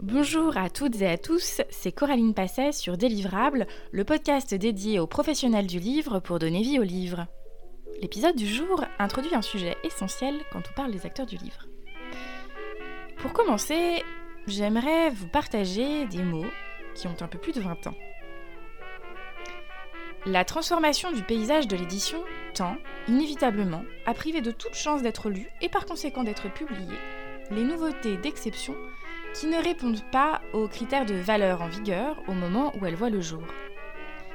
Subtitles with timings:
[0.00, 5.08] Bonjour à toutes et à tous, c'est Coraline Passet sur Délivrable, le podcast dédié aux
[5.08, 7.26] professionnels du livre pour donner vie au livre.
[8.00, 11.66] L'épisode du jour introduit un sujet essentiel quand on parle des acteurs du livre.
[13.16, 14.04] Pour commencer,
[14.46, 16.46] j'aimerais vous partager des mots
[16.94, 17.96] qui ont un peu plus de 20 ans.
[20.26, 22.22] La transformation du paysage de l'édition
[22.54, 22.76] tend,
[23.08, 26.94] inévitablement, à priver de toute chance d'être lu et par conséquent d'être publié
[27.50, 28.74] les nouveautés d'exception
[29.34, 33.10] qui ne répondent pas aux critères de valeur en vigueur au moment où elles voient
[33.10, 33.42] le jour.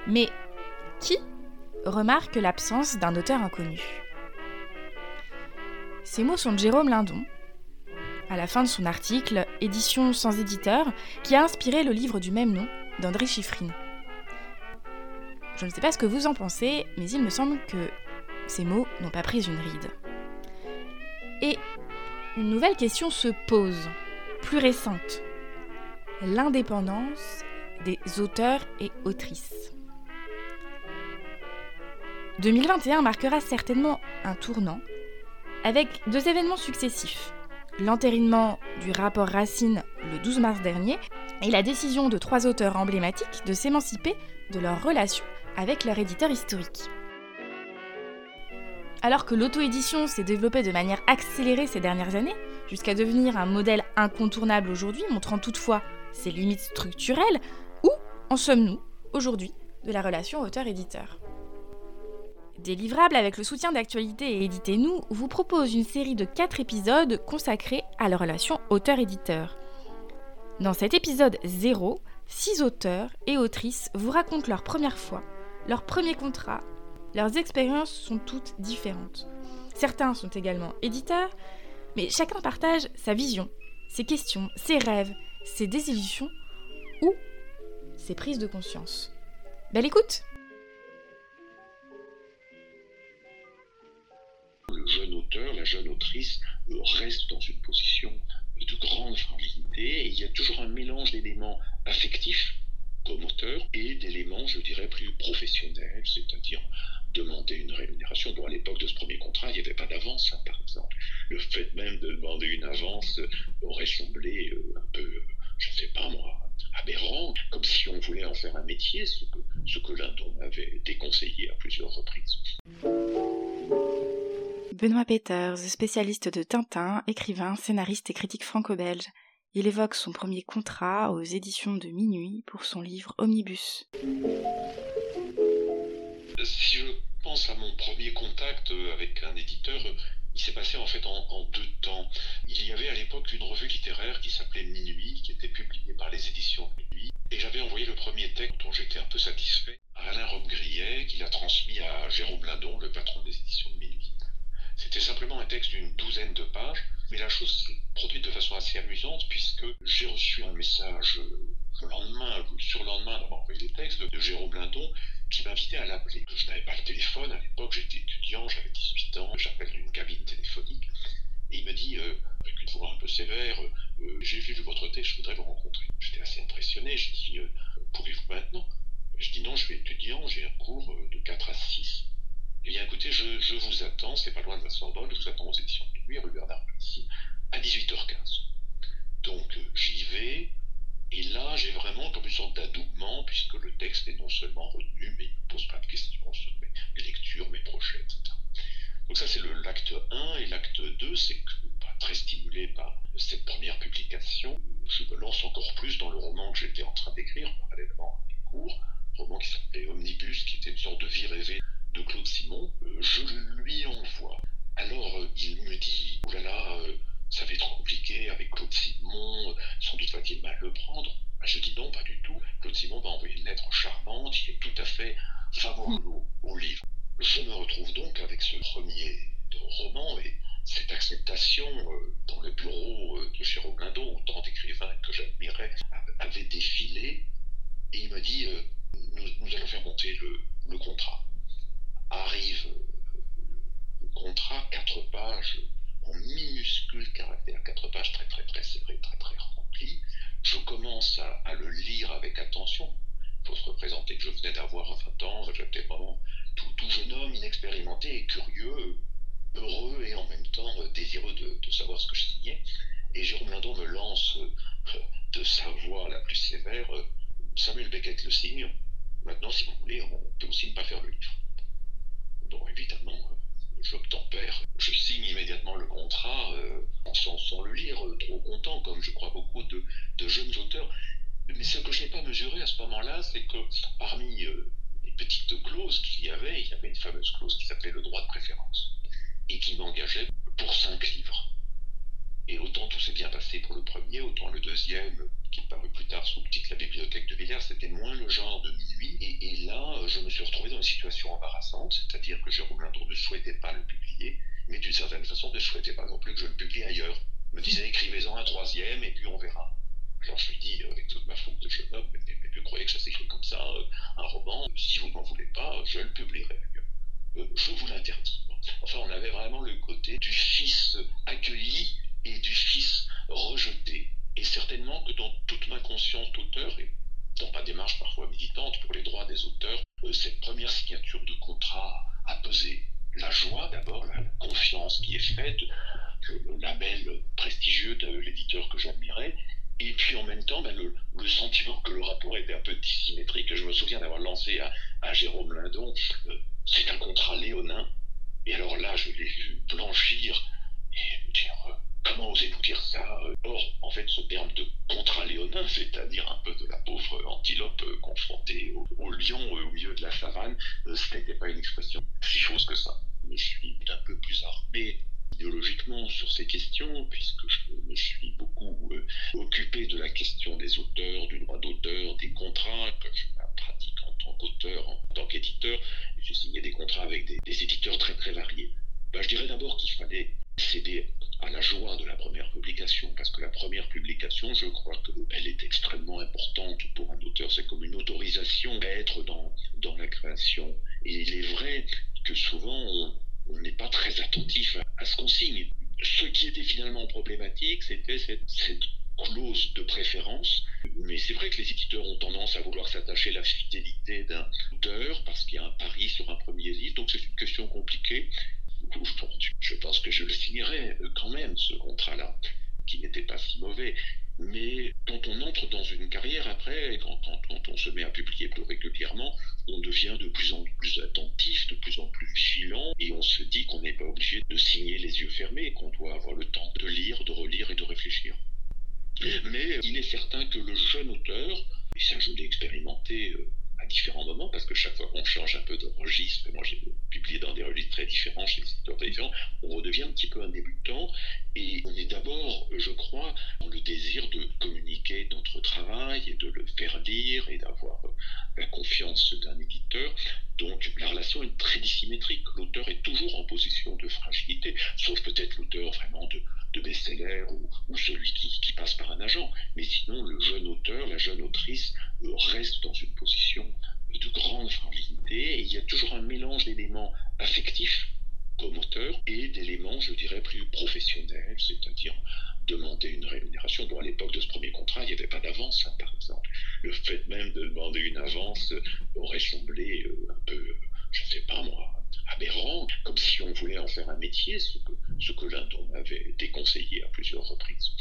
[0.07, 0.29] Mais
[0.99, 1.17] qui
[1.85, 3.79] remarque l'absence d'un auteur inconnu?
[6.03, 7.23] Ces mots sont de Jérôme Lindon,
[8.29, 10.91] à la fin de son article Édition sans éditeur,
[11.23, 12.67] qui a inspiré le livre du même nom
[12.99, 13.73] d'André Chiffrine.
[15.55, 17.89] Je ne sais pas ce que vous en pensez, mais il me semble que
[18.47, 19.91] ces mots n'ont pas pris une ride.
[21.41, 21.57] Et
[22.37, 23.89] une nouvelle question se pose,
[24.43, 25.23] plus récente.
[26.21, 27.43] L'indépendance
[27.85, 29.73] des auteurs et autrices.
[32.39, 34.79] 2021 marquera certainement un tournant,
[35.63, 37.33] avec deux événements successifs.
[37.79, 40.99] L'entérinement du rapport Racine le 12 mars dernier
[41.41, 44.15] et la décision de trois auteurs emblématiques de s'émanciper
[44.51, 45.25] de leur relation
[45.57, 46.89] avec leur éditeur historique.
[49.01, 52.35] Alors que l'auto-édition s'est développée de manière accélérée ces dernières années,
[52.73, 57.39] jusqu'à devenir un modèle incontournable aujourd'hui, montrant toutefois ses limites structurelles,
[57.83, 57.91] où
[58.31, 58.79] en sommes-nous
[59.13, 61.19] aujourd'hui de la relation auteur-éditeur?
[62.57, 67.83] Délivrable avec le soutien d'actualité et Éditez-nous vous propose une série de 4 épisodes consacrés
[67.99, 69.55] à la relation auteur-éditeur.
[70.59, 75.21] Dans cet épisode 0, 6 auteurs et autrices vous racontent leur première fois
[75.67, 76.63] leurs premiers contrats,
[77.13, 79.27] leurs expériences sont toutes différentes.
[79.75, 81.29] Certains sont également éditeurs,
[81.95, 83.49] mais chacun partage sa vision,
[83.89, 85.13] ses questions, ses rêves,
[85.45, 86.29] ses désillusions
[87.01, 87.13] ou
[87.95, 89.13] ses prises de conscience.
[89.73, 90.23] Belle écoute
[94.69, 96.39] Le jeune auteur, la jeune autrice
[96.99, 98.11] reste dans une position
[98.59, 102.53] de grande fragilité il y a toujours un mélange d'éléments affectifs
[103.05, 106.61] comme auteur et d'éléments, je dirais, plus professionnels, c'est-à-dire
[107.13, 108.31] demander une rémunération.
[108.33, 110.95] dont à l'époque de ce premier contrat, il n'y avait pas d'avance, hein, par exemple.
[111.29, 113.19] Le fait même de demander une avance
[113.61, 115.23] aurait semblé euh, un peu,
[115.57, 116.43] je ne sais pas moi,
[116.81, 120.81] aberrant, comme si on voulait en faire un métier, ce que, ce que Lindon avait
[120.85, 122.37] déconseillé à plusieurs reprises.
[124.73, 129.07] Benoît Peters, spécialiste de Tintin, écrivain, scénariste et critique franco-belge.
[129.53, 133.87] Il évoque son premier contrat aux éditions de Minuit pour son livre Omnibus.
[136.45, 136.85] Si je
[137.21, 139.81] pense à mon premier contact avec un éditeur,
[140.35, 142.09] il s'est passé en fait en, deux temps.
[142.49, 146.09] Il y avait à l'époque une revue littéraire qui s'appelait Minuit, qui était publiée par
[146.09, 150.09] les éditions Minuit, et j'avais envoyé le premier texte dont j'étais un peu satisfait à
[150.09, 154.12] Alain Robbe-Grillet, qui l'a transmis à Jérôme Lindon, le patron des éditions de Minuit.
[154.93, 158.53] C'était simplement un texte d'une douzaine de pages, mais la chose s'est produite de façon
[158.53, 161.19] assez amusante puisque j'ai reçu un message
[161.81, 164.93] le lendemain, le surlendemain d'avoir envoyé les textes de, Jérôme Lindon
[165.31, 166.23] qui m'invitait à l'appeler.
[166.35, 170.23] Je n'avais pas le téléphone, à l'époque j'étais étudiant, j'avais 18 ans, j'appelle d'une cabine
[170.25, 170.87] téléphonique
[171.49, 174.87] et il me dit, euh, avec une voix un peu sévère, euh, j'ai vu votre
[174.89, 175.87] texte, je voudrais vous rencontrer.
[175.99, 177.51] J'étais assez impressionné, je dis, euh,
[177.95, 178.69] pouvez-vous maintenant?
[179.17, 182.12] Je dis non, je suis étudiant, j'ai un cours de 4 à 6.
[182.65, 185.49] Eh bien, écoutez, je, vous attends, c'est pas loin de la Sorbonne, je vous attends
[185.49, 186.65] aux éditions de nuit, rue Bernard
[187.51, 188.39] à 18h15.
[189.23, 190.49] Donc, euh, j'y vais,
[191.11, 195.13] et là, j'ai vraiment comme une sorte d'adoubement, puisque le texte est non seulement retenu,
[195.17, 198.21] mais il ne pose pas de questions sur mes, lectures, mes projets, etc.
[199.09, 203.43] Donc ça, c'est l'acte 1, et l'acte 2, c'est que, pas très stimulé par cette
[203.43, 204.57] première publication,
[204.87, 208.27] je me lance encore plus dans le roman que j'étais en train d'écrire, parallèlement à
[208.29, 208.85] mes cours,
[209.17, 211.59] roman qui s'appelait Omnibus, qui était une sorte de vie rêvée
[211.93, 213.21] de Claude Simon, euh, je
[213.61, 214.41] lui envoie.
[214.75, 216.97] Alors euh, il me dit, oh là là, euh,
[217.29, 221.15] ça va être compliqué avec Claude Simon, sans doute va-t-il mal le prendre.
[221.39, 222.41] Ben, je dis non, pas du tout.
[222.61, 225.15] Claude Simon va envoyer une lettre charmante, il est tout à fait
[225.53, 226.07] favorable
[226.41, 226.83] au, livre.
[227.19, 229.29] Je me retrouve donc avec ce premier
[229.77, 230.33] roman et
[230.65, 231.67] cette acceptation
[232.27, 235.75] dans le bureau de Jérôme Lindon, autant d'écrivains que j'admirais,
[236.19, 237.27] avait défilé.
[237.93, 238.47] Et il me dit,
[239.13, 240.17] nous, allons faire monter
[240.65, 241.23] le contrat
[242.13, 242.67] arrive
[244.01, 245.59] le contrat, quatre pages
[246.05, 250.01] en minuscules caractères, quatre pages très très très serrées, très très remplies.
[250.43, 252.93] Je commence à, le lire avec attention.
[253.41, 256.19] Il faut se représenter que je venais d'avoir 20 ans, j'étais vraiment
[256.55, 258.99] tout, tout, jeune homme, inexpérimenté et curieux,
[259.55, 262.63] heureux et en même temps désireux de, savoir ce que je signais.
[263.15, 264.37] Et Jérôme Lindon me lance
[265.31, 266.89] de sa voix la plus sévère
[267.55, 268.69] Samuel Beckett le signe.
[269.25, 271.33] Maintenant, si vous voulez, on peut aussi ne pas faire le livre.
[272.53, 273.17] Donc évidemment,
[273.81, 274.61] j'obtempère.
[274.77, 276.53] Je signe immédiatement le contrat
[277.13, 279.83] sans, le lire, trop content, comme je crois beaucoup de,
[280.27, 280.89] jeunes auteurs.
[281.47, 283.57] Mais ce que je n'ai pas mesuré à ce moment-là, c'est que
[283.97, 287.91] parmi les petites clauses qu'il y avait, il y avait une fameuse clause qui s'appelait
[287.91, 288.93] le droit de préférence
[289.49, 291.53] et qui m'engageait pour cinq livres.
[292.47, 295.89] Et autant tout s'est bien passé pour le premier, autant le deuxième, qui est paru
[295.89, 299.17] plus tard sous le titre La bibliothèque de Villers, c'était moins le genre de minuit.
[299.41, 303.15] Et, là, je me suis retrouvé dans une situation embarrassante, c'est-à-dire que Jérôme Lindon ne
[303.15, 306.47] souhaitait pas le publier, mais d'une certaine façon ne souhaitait pas non plus que je
[306.47, 307.17] le publie ailleurs.
[307.53, 309.77] me disait écrivez-en un troisième et puis on verra.
[310.23, 312.82] Alors je lui dis, avec toute ma faute de jeune homme, mais, mais, vous croyez
[312.82, 313.83] que ça s'écrit comme ça, euh,
[314.17, 316.59] un roman Si vous n'en voulez pas, je le publierai.
[317.37, 318.41] Euh, je vous l'interdis.
[318.83, 324.11] Enfin, on avait vraiment le côté du fils accueilli et du fils rejeté.
[324.35, 326.91] Et certainement que dans toute ma conscience d'auteur, et
[327.39, 331.33] dans ma démarche parfois militante pour les droits des auteurs, euh, cette première signature de
[331.39, 332.83] contrat a pesé.
[333.15, 335.61] La joie d'abord, la confiance qui est faite,
[336.29, 339.35] le label prestigieux de l'éditeur que j'admirais,
[339.79, 340.93] et puis en même temps, ben, le,
[341.27, 343.53] sentiment que le rapport était un peu dissymétrique.
[343.55, 345.93] Je me souviens d'avoir lancé à, Jérôme Lindon,
[346.27, 347.87] euh, c'est un contrat léonin,
[348.45, 350.41] et alors là, je l'ai vu blanchir
[350.93, 351.73] et me dire euh,
[352.03, 353.35] comment osez-vous dire ça euh?
[353.43, 357.83] Or, en fait, ce terme de contrat léonin, c'est-à-dire un peu de la pauvre antilope
[358.01, 362.65] confrontée au, lion au milieu de la savane, ce n'était pas une expression si chose
[362.65, 362.91] que ça.
[363.29, 364.99] Je suis un peu plus armé
[365.35, 368.91] idéologiquement sur ces questions, puisque je me suis beaucoup
[369.33, 373.25] occupé de la question des auteurs, du droit d'auteur, des contrats, que je
[373.55, 375.79] pratique en tant qu'auteur, en tant qu'éditeur.
[376.21, 378.71] J'ai signé des contrats avec des, éditeurs très très variés.
[379.11, 381.09] Ben, je dirais d'abord qu'il fallait céder
[381.41, 385.47] à la joie de la première publication, parce que la première publication, je crois qu'elle
[385.47, 387.51] est extrêmement importante pour un auteur.
[387.51, 390.73] C'est comme une autorisation à être dans, dans la création.
[391.05, 391.85] Et il est vrai
[392.23, 393.13] que souvent, on
[393.49, 395.67] n'est pas très attentif à, ce qu'on signe.
[396.01, 398.83] Ce qui était finalement problématique, c'était cette, cette
[399.17, 400.65] clause de préférence.
[400.97, 404.49] Mais c'est vrai que les éditeurs ont tendance à vouloir s'attacher à la fidélité d'un
[404.73, 406.95] auteur parce qu'il y a un pari sur un premier livre.
[406.95, 408.29] Donc c'est une question compliquée.
[409.59, 412.37] Je pense que je le signerai euh, quand même, ce contrat-là,
[412.85, 413.95] qui n'était pas si mauvais.
[414.39, 417.19] Mais quand on entre dans une carrière après, quand,
[417.67, 419.35] on se met à publier plus régulièrement,
[419.67, 423.43] on devient de plus en plus attentif, de plus en plus vigilant, et on se
[423.43, 426.73] dit qu'on n'est pas obligé de signer les yeux fermés, qu'on doit avoir le temps
[426.79, 428.35] de lire, de relire et de réfléchir.
[429.21, 431.57] Mais il est certain que le jeune auteur,
[431.95, 433.47] et ça je l'ai expérimenté euh,
[433.85, 437.39] différents moments, parce que chaque fois qu'on change un peu de registre, moi j'ai publié
[437.39, 439.11] dans des registres très différents, chez des éditeurs très
[439.63, 441.11] on redevient un petit peu un débutant,
[441.55, 446.47] et on est d'abord, je crois, dans le désir de communiquer notre travail et de
[446.47, 448.01] le faire lire et d'avoir
[448.57, 450.15] la confiance d'un éditeur.
[450.57, 452.43] Donc la relation est très dissymétrique.
[452.55, 456.41] L'auteur est toujours en position de fragilité, sauf peut-être l'auteur vraiment de
[456.73, 457.45] de best-seller
[457.89, 459.51] ou, celui qui, passe par un agent.
[459.75, 461.93] Mais sinon, le jeune auteur, la jeune autrice
[462.23, 463.65] euh, reste dans une position
[464.13, 468.07] de grande fragilité il y a toujours un mélange d'éléments affectifs
[468.59, 472.13] comme auteur et d'éléments, je dirais, plus professionnels, c'est-à-dire
[472.67, 473.85] demander une rémunération.
[473.87, 476.49] Bon, à l'époque de ce premier contrat, il n'y avait pas d'avance, hein, par exemple.
[476.83, 478.73] Le fait même de demander une avance
[479.15, 480.77] aurait semblé euh, un peu,
[481.11, 481.93] je ne sais pas moi,
[482.27, 486.32] aberrant, comme si on voulait en faire un métier, ce que, ce que Lindon m'avait
[486.63, 487.91] déconseillé à plusieurs reprises.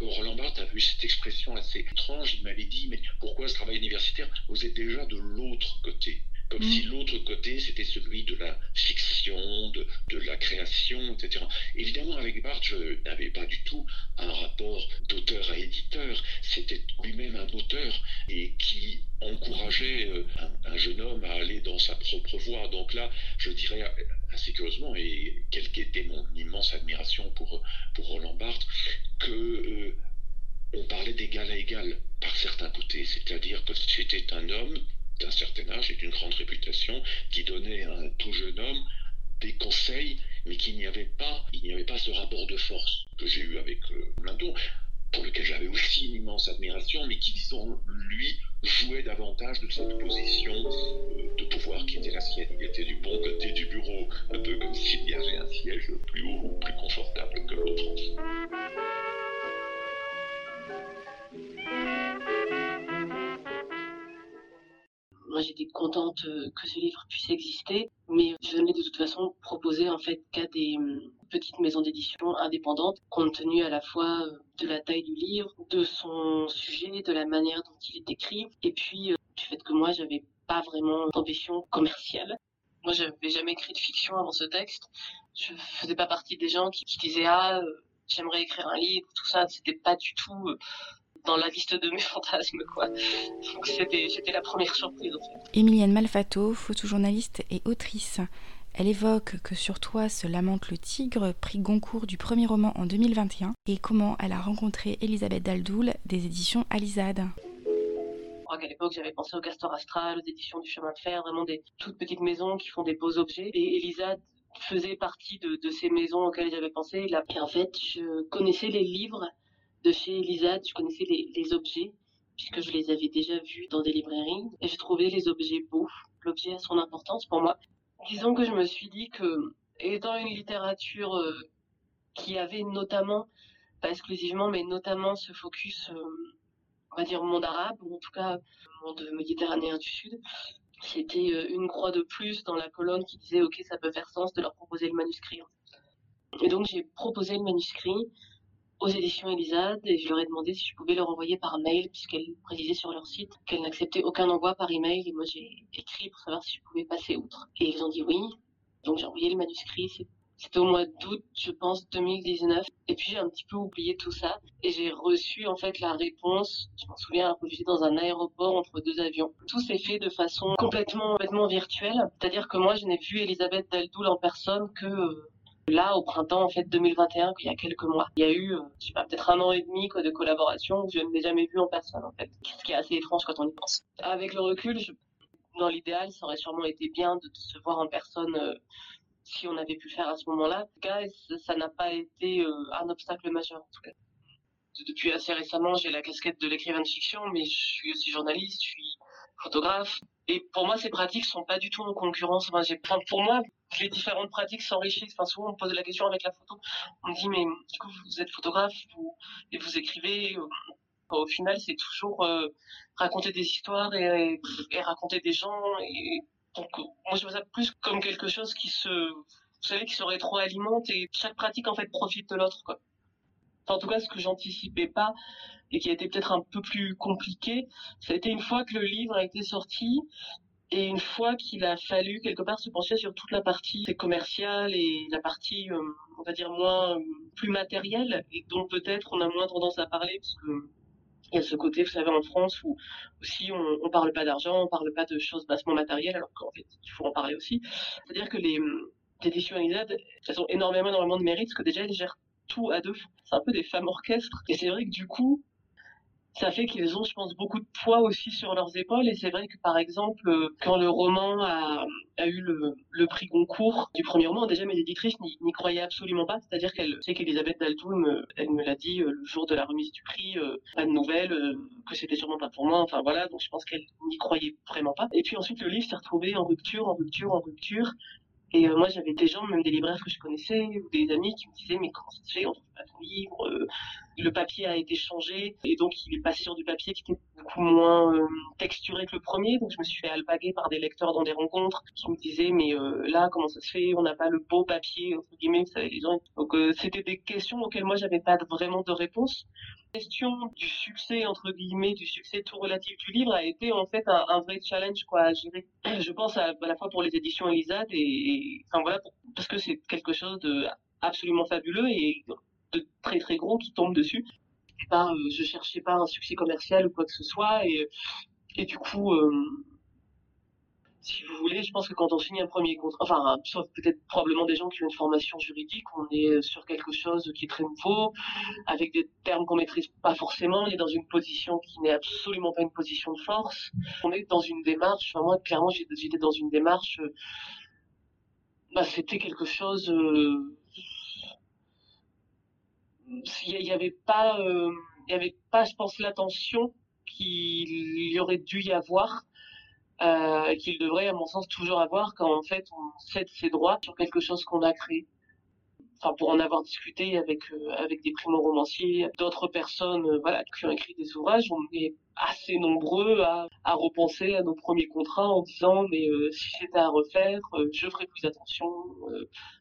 [0.00, 2.34] Roland Barthes a vu cette expression assez étrange.
[2.34, 4.28] Il m'avait dit Mais pourquoi ce travail universitaire?
[4.48, 6.90] Vous êtes déjà de l'autre côté comme si mm.
[6.90, 11.44] l'autre côté, c'était celui de la fiction, de, de, la création, etc.
[11.74, 13.86] Évidemment, avec Barthes, je n'avais pas du tout
[14.18, 16.22] un rapport d'auteur à éditeur.
[16.42, 20.26] C'était lui-même un auteur et qui encourageait euh,
[20.64, 22.68] un, jeune homme à aller dans sa propre voie.
[22.68, 23.82] Donc là, je dirais
[24.32, 27.62] assez curieusement, et quelle qu'était mon immense admiration pour,
[27.94, 28.66] pour Roland Barthes,
[29.18, 29.30] que...
[29.30, 29.96] Euh,
[30.74, 34.78] on parlait d'égal à égal par certains côtés, c'est-à-dire que c'était un homme
[35.20, 38.84] d'un certain âge et d'une grande réputation, qui donnait à un tout jeune homme
[39.40, 43.04] des conseils, mais qu'il n'y avait pas, il n'y avait pas ce rapport de force
[43.18, 44.54] que j'ai eu avec euh, Lindon,
[45.12, 49.98] pour lequel j'avais aussi une immense admiration, mais qui, disons, lui, jouait davantage de cette
[49.98, 52.48] position euh, de pouvoir qui était la sienne.
[52.58, 55.90] Il était du bon côté du bureau, un peu comme s'il y avait un siège
[56.06, 57.82] plus haut ou plus confortable que l'autre.
[65.36, 69.34] Moi, j'étais contente euh, que ce livre puisse exister, mais je n'ai de toute façon
[69.42, 74.22] proposé en fait qu'à des hum, petites maisons d'édition indépendantes, compte tenu à la fois
[74.22, 78.10] euh, de la taille du livre, de son sujet, de la manière dont il est
[78.10, 82.38] écrit, et puis euh, du fait que moi, j'avais pas vraiment d'ambition commerciale.
[82.84, 84.84] Moi, j'avais jamais écrit de fiction avant ce texte.
[85.34, 87.60] Je faisais pas partie des gens qui, qui disaient ah
[88.08, 89.46] j'aimerais écrire un livre, tout ça.
[89.48, 90.56] C'était pas du tout
[91.26, 92.88] dans la liste de mes fantasmes, quoi.
[92.88, 95.58] Donc c'était, la première surprise, en fait.
[95.58, 98.20] Emilienne Malfato, photojournaliste et autrice.
[98.78, 102.84] Elle évoque que sur toi se lamente le tigre, prix Goncourt du premier roman en
[102.84, 107.22] 2021, et comment elle a rencontré Elisabeth Daldoul des éditions Alizade.
[107.64, 111.22] Je crois qu'à l'époque, j'avais pensé au Castor Astral, aux éditions du Chemin de Fer,
[111.22, 113.50] vraiment des toutes petites maisons qui font des beaux objets.
[113.54, 114.20] Et Elisade
[114.60, 117.06] faisait partie de, ces maisons auxquelles j'avais pensé.
[117.08, 119.26] Et en fait, je connaissais les livres
[119.84, 121.92] de chez Elisa, je connaissais les, objets,
[122.36, 125.88] puisque je les avais déjà vus dans des librairies, et je trouvais les objets beaux.
[126.22, 127.58] L'objet a son importance pour moi.
[128.08, 131.34] Disons que je me suis dit que, étant une littérature euh,
[132.14, 133.28] qui avait notamment,
[133.80, 136.34] pas exclusivement, mais notamment ce focus, euh,
[136.92, 138.38] on va dire, monde arabe, ou en tout cas
[138.82, 140.20] monde méditerranéen du Sud,
[140.82, 144.08] c'était euh, une croix de plus dans la colonne qui disait, ok, ça peut faire
[144.08, 145.40] sens de leur proposer le manuscrit.
[146.42, 148.10] Et donc j'ai proposé le manuscrit
[148.80, 151.88] aux éditions Elisade et je leur ai demandé si je pouvais leur envoyer par mail
[151.90, 156.10] puisqu'elles précisaient sur leur site qu'elles n'acceptaient aucun envoi par email et moi j'ai écrit
[156.10, 157.48] pour savoir si je pouvais passer outre.
[157.58, 158.20] Et ils ont dit oui.
[158.84, 160.06] Donc j'ai envoyé le manuscrit.
[160.38, 162.66] C'était au mois d'août, je pense, 2019.
[162.88, 164.38] Et puis j'ai un petit peu oublié tout ça.
[164.62, 167.96] Et j'ai reçu en fait la réponse, je m'en souviens, alors que j'étais dans un
[167.96, 169.32] aéroport entre deux avions.
[169.48, 172.10] Tout s'est fait de façon complètement, complètement virtuelle.
[172.20, 175.30] C'est-à-dire que moi, je n'ai vu Elisabeth Daldoul en personne que euh,
[175.68, 178.54] Là, au printemps en fait 2021, il y a quelques mois, il y a eu,
[178.54, 181.22] euh, je sais pas, peut-être un an et demi de collaboration où je ne l'ai
[181.22, 183.82] jamais vu en personne en fait, ce qui est assez étrange quand on y pense.
[183.98, 184.78] Avec le recul,
[185.58, 188.54] dans l'idéal, ça aurait sûrement été bien de, se voir en personne euh,
[189.24, 190.62] si on avait pu faire à ce moment-là.
[190.62, 191.00] En tout cas,
[191.44, 193.62] ça n'a pas été euh, un obstacle majeur.
[194.86, 198.62] Depuis assez récemment, j'ai la casquette de l'écrivain de fiction, mais je suis aussi journaliste,
[198.62, 198.96] je suis
[199.42, 199.98] photographe.
[200.28, 202.50] Et pour moi, ces pratiques sont pas du tout en concurrence.
[202.52, 203.42] Enfin, pour moi,
[203.80, 205.14] les différentes pratiques s'enrichissent.
[205.16, 206.60] Enfin, souvent, on me pose la question avec la photo.
[207.04, 208.74] On me dit, mais du coup, vous êtes photographe
[209.52, 210.36] et vous écrivez.
[210.36, 210.46] Euh,
[211.10, 212.48] au final, c'est toujours euh,
[212.96, 214.40] raconter des histoires et,
[214.82, 215.62] raconter des gens.
[215.80, 216.22] Et
[216.56, 219.24] donc, moi, je vois ça plus comme quelque chose qui se, vous
[219.60, 222.80] savez, qui se rétroalimente et chaque pratique, en fait, profite de l'autre, quoi.
[223.74, 225.14] En tout cas, ce que j'anticipais pas
[225.72, 227.66] et qui a été peut-être un peu plus compliqué,
[228.08, 230.00] été une fois que le livre a été sorti,
[230.70, 234.74] et une fois qu'il a fallu quelque part se pencher sur toute la partie commerciale
[234.74, 235.80] et la partie, euh,
[236.18, 236.98] on va dire, moins
[237.36, 240.68] plus matérielle, et dont peut-être on a moins tendance à parler, parce que
[241.32, 242.76] il y a ce côté, vous savez, en France où
[243.20, 246.52] aussi on, on parle pas d'argent, on parle pas de choses bassement matérielles, alors qu'en
[246.52, 247.60] fait il faut en parler aussi.
[248.06, 248.58] C'est-à-dire que les
[249.24, 249.96] éditions Elisade,
[250.28, 252.16] elles ont énormément, énormément de mérite, parce que déjà elles gèrent
[252.48, 252.94] tout à deux.
[253.24, 254.42] C'est un peu des femmes orchestres.
[254.48, 255.42] Et c'est vrai que du coup,
[256.38, 259.08] ça fait qu'ils ont, je pense, beaucoup de poids aussi sur leurs épaules.
[259.08, 261.86] Et c'est vrai que, par exemple, euh, quand le roman a,
[262.26, 266.38] eu le, prix Goncourt du premier roman, déjà mes éditrices n'y croyaient absolument pas.
[266.40, 269.92] C'est-à-dire qu'elle sait qu'Elisabeth Daltoum, elle me l'a dit euh, le jour de la remise
[269.92, 271.34] du prix, euh, pas de nouvelles,
[271.88, 272.80] que c'était sûrement pas pour moi.
[272.80, 275.08] Enfin voilà, donc je pense qu'elle n'y croyait vraiment pas.
[275.12, 277.92] Et puis ensuite, le livre s'est retrouvé en rupture, en rupture, en rupture.
[278.52, 281.48] Et moi, j'avais des gens, même des libraires que je connaissais, ou des amis qui
[281.48, 283.66] me disaient, mais comment ça se fait, on trouve pas ton livre,
[284.18, 287.20] le papier a été changé et donc il est passé sur du papier qui était
[287.36, 288.26] beaucoup moins euh,
[288.58, 289.58] texturé que le premier.
[289.58, 292.50] Donc je me suis fait alpaguer par des lecteurs dans des rencontres qui me disaient
[292.50, 293.94] mais euh, là comment ça se fait?
[293.94, 295.64] On n'a pas le beau papier entre guillemets.
[295.64, 296.20] Vous les gens.
[296.36, 299.46] Donc euh, c'était des questions auxquelles moi j'avais pas vraiment de réponse.
[299.94, 303.86] La question du succès entre guillemets, du succès tout relatif du livre a été en
[303.86, 305.66] fait un, vrai challenge quoi à gérer.
[305.84, 309.00] Je pense à, la fois pour les éditions Elisade et, enfin voilà
[309.34, 310.66] parce que c'est quelque chose de
[311.00, 312.24] absolument fabuleux et
[312.72, 314.24] de très très gros qui tombent dessus.
[314.90, 317.88] Pas, euh, je cherchais pas un succès commercial ou quoi que ce soit et,
[318.56, 319.32] et du coup euh,
[321.06, 324.00] si vous voulez, je pense que quand on signe un premier contrat, enfin, sauf peut-être
[324.08, 327.48] probablement des gens qui ont une formation juridique, on est sur quelque chose qui est
[327.48, 328.12] très nouveau,
[328.66, 332.52] avec des termes qu'on maîtrise pas forcément, on est dans une position qui n'est absolument
[332.52, 333.70] pas une position de force.
[334.02, 337.14] On est dans une démarche, enfin, moi, clairement, j'étais dans une démarche, euh,
[338.74, 339.88] bah, c'était quelque chose,
[343.46, 344.70] il n'y avait pas, euh,
[345.08, 346.74] y avait pas, je pense, l'attention
[347.06, 349.22] qu'il y aurait dû y avoir,
[350.02, 353.78] euh, qu'il devrait, à mon sens, toujours avoir quand en fait on cède ses droits
[353.82, 355.06] sur quelque chose qu'on a créé.
[356.00, 360.66] enfin pour en avoir discuté avec euh, avec des primo-romanciers, d'autres personnes euh, voilà qui
[360.66, 365.28] ont écrit des ouvrages, on est assez nombreux à, à repenser à nos premiers contrats
[365.28, 367.40] en disant mais euh, si c'était à refaire,
[367.72, 368.66] je ferais plus attention,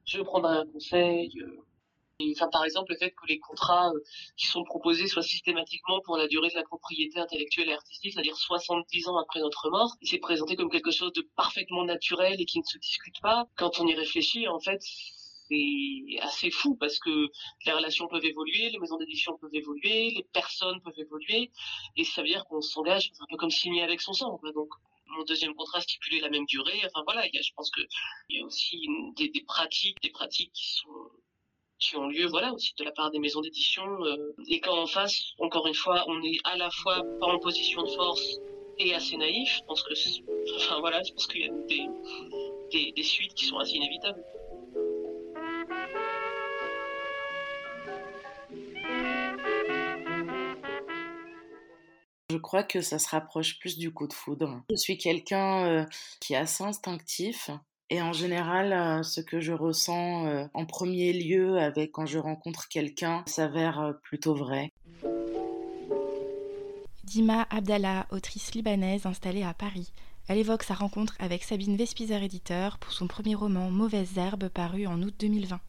[0.05, 1.31] je prendrais un conseil.
[2.31, 3.91] Enfin, par exemple, le fait que les contrats
[4.37, 8.37] qui sont proposés soient systématiquement pour la durée de la propriété intellectuelle et artistique, c'est-à-dire
[8.37, 12.59] 70 ans après notre mort, c'est présenté comme quelque chose de parfaitement naturel et qui
[12.59, 13.47] ne se discute pas.
[13.57, 17.29] Quand on y réfléchit, en fait, c'est assez fou parce que
[17.65, 21.51] les relations peuvent évoluer, les maisons d'édition peuvent évoluer, les personnes peuvent évoluer,
[21.97, 24.39] et ça veut dire qu'on s'engage, un peu comme signer avec son sang.
[24.53, 24.69] Donc,
[25.07, 26.81] mon deuxième contrat stipulait la même durée.
[26.85, 27.81] Enfin voilà, il y a, je pense que
[28.29, 31.09] il y a aussi des, pratiques, des pratiques qui sont
[31.79, 33.83] qui ont lieu, voilà, aussi de la part des maisons d'édition.
[34.03, 37.39] Euh, et quand en face, encore une fois, on est à la fois pas en
[37.39, 38.39] position de force
[38.79, 39.57] et assez naïf.
[39.59, 39.93] Je pense que,
[40.57, 41.53] enfin voilà, je pense qu'il y a
[42.71, 44.23] des, des, suites qui sont assez inévitables.
[52.29, 54.61] Je crois que ça se rapproche plus du coup de foudre.
[54.69, 55.85] Je suis quelqu'un euh,
[56.19, 57.49] qui est assez instinctif.
[57.89, 62.17] Et en général, euh, ce que je ressens euh, en premier lieu avec quand je
[62.17, 64.71] rencontre quelqu'un s'avère plutôt vrai.
[67.03, 69.91] Dima Abdallah, autrice libanaise installée à Paris.
[70.27, 74.87] Elle évoque sa rencontre avec Sabine Vespizer, éditeur, pour son premier roman Mauvaises herbes paru
[74.87, 75.59] en août 2020.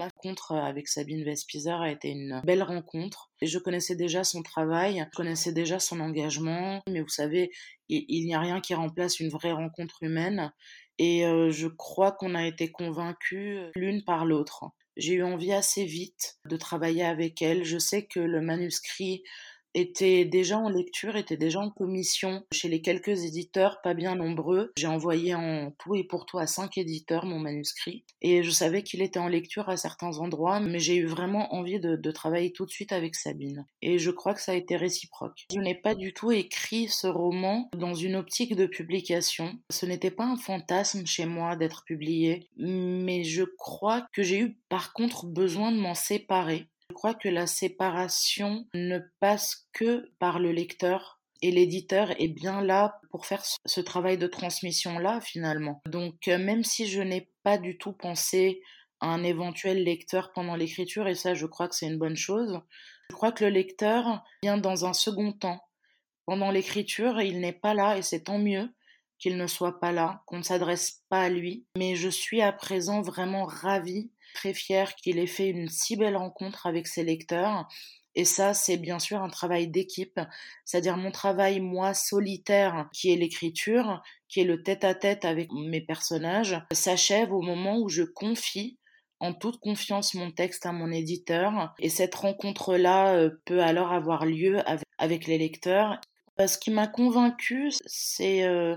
[0.00, 3.30] Ma rencontre avec Sabine Vespizer a été une belle rencontre.
[3.42, 7.50] Je connaissais déjà son travail, je connaissais déjà son engagement, mais vous savez,
[7.90, 10.54] il, n'y a rien qui remplace une vraie rencontre humaine.
[10.96, 14.70] Et euh, je crois qu'on a été convaincus l'une par l'autre.
[14.96, 17.64] J'ai eu envie assez vite de travailler avec elle.
[17.64, 19.22] Je sais que le manuscrit
[19.74, 24.72] était déjà en lecture, était déjà en commission chez les quelques éditeurs, pas bien nombreux.
[24.76, 28.82] J'ai envoyé en tout et pour tout à cinq éditeurs mon manuscrit et je savais
[28.82, 32.52] qu'il était en lecture à certains endroits, mais j'ai eu vraiment envie de, de, travailler
[32.52, 33.66] tout de suite avec Sabine.
[33.82, 35.46] Et je crois que ça a été réciproque.
[35.52, 39.58] Je n'ai pas du tout écrit ce roman dans une optique de publication.
[39.70, 44.58] Ce n'était pas un fantasme chez moi d'être publié, mais je crois que j'ai eu
[44.68, 46.68] par contre besoin de m'en séparer
[47.00, 53.00] crois que la séparation ne passe que par le lecteur et l'éditeur est bien là
[53.10, 55.80] pour faire ce travail de transmission-là finalement.
[55.86, 58.60] Donc euh, même si je n'ai pas du tout pensé
[59.00, 62.60] à un éventuel lecteur pendant l'écriture, et ça je crois que c'est une bonne chose,
[63.08, 65.62] je crois que le lecteur vient dans un second temps.
[66.26, 68.68] Pendant l'écriture, il n'est pas là et c'est tant mieux
[69.18, 71.64] qu'il ne soit pas là, qu'on ne s'adresse pas à lui.
[71.78, 76.16] Mais je suis à présent vraiment ravie très fière qu'il ait fait une si belle
[76.16, 77.66] rencontre avec ses lecteurs.
[78.16, 80.18] Et ça, c'est bien sûr un travail d'équipe,
[80.64, 86.60] c'est-à-dire mon travail, moi, solitaire, qui est l'écriture, qui est le tête-à-tête avec mes personnages,
[86.72, 88.78] s'achève au moment où je confie
[89.20, 91.74] en toute confiance mon texte à mon éditeur.
[91.78, 94.58] Et cette rencontre-là euh, peut alors avoir lieu
[94.98, 96.00] avec, les lecteurs.
[96.40, 98.74] Euh, ce qui m'a convaincue, c'est euh,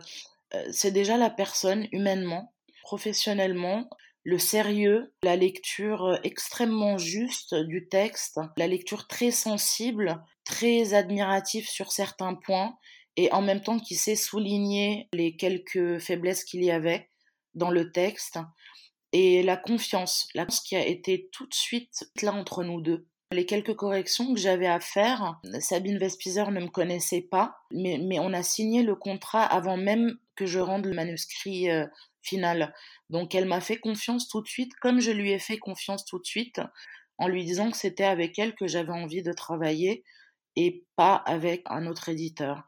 [0.71, 3.89] c'est déjà la personne humainement, professionnellement
[4.23, 11.67] le sérieux, la lecture euh, extrêmement juste du texte, la lecture très sensible, très admirative
[11.67, 12.77] sur certains points,
[13.15, 17.09] et en même temps qui sait souligner les quelques faiblesses qu'il y avait
[17.53, 18.39] dans le texte,
[19.11, 23.07] et la confiance, la confiance qui a été tout de suite là entre nous deux.
[23.31, 28.19] Les quelques corrections que j'avais à faire, Sabine Vespizer ne me connaissait pas, mais, mais
[28.19, 31.67] on a signé le contrat avant même que je rende le manuscrit
[33.09, 36.19] Donc elle m'a fait confiance tout de suite, comme je lui ai fait confiance tout
[36.19, 36.61] de suite,
[37.17, 40.03] en lui disant que c'était avec elle que j'avais envie de travailler
[40.55, 42.67] et pas avec un autre éditeur.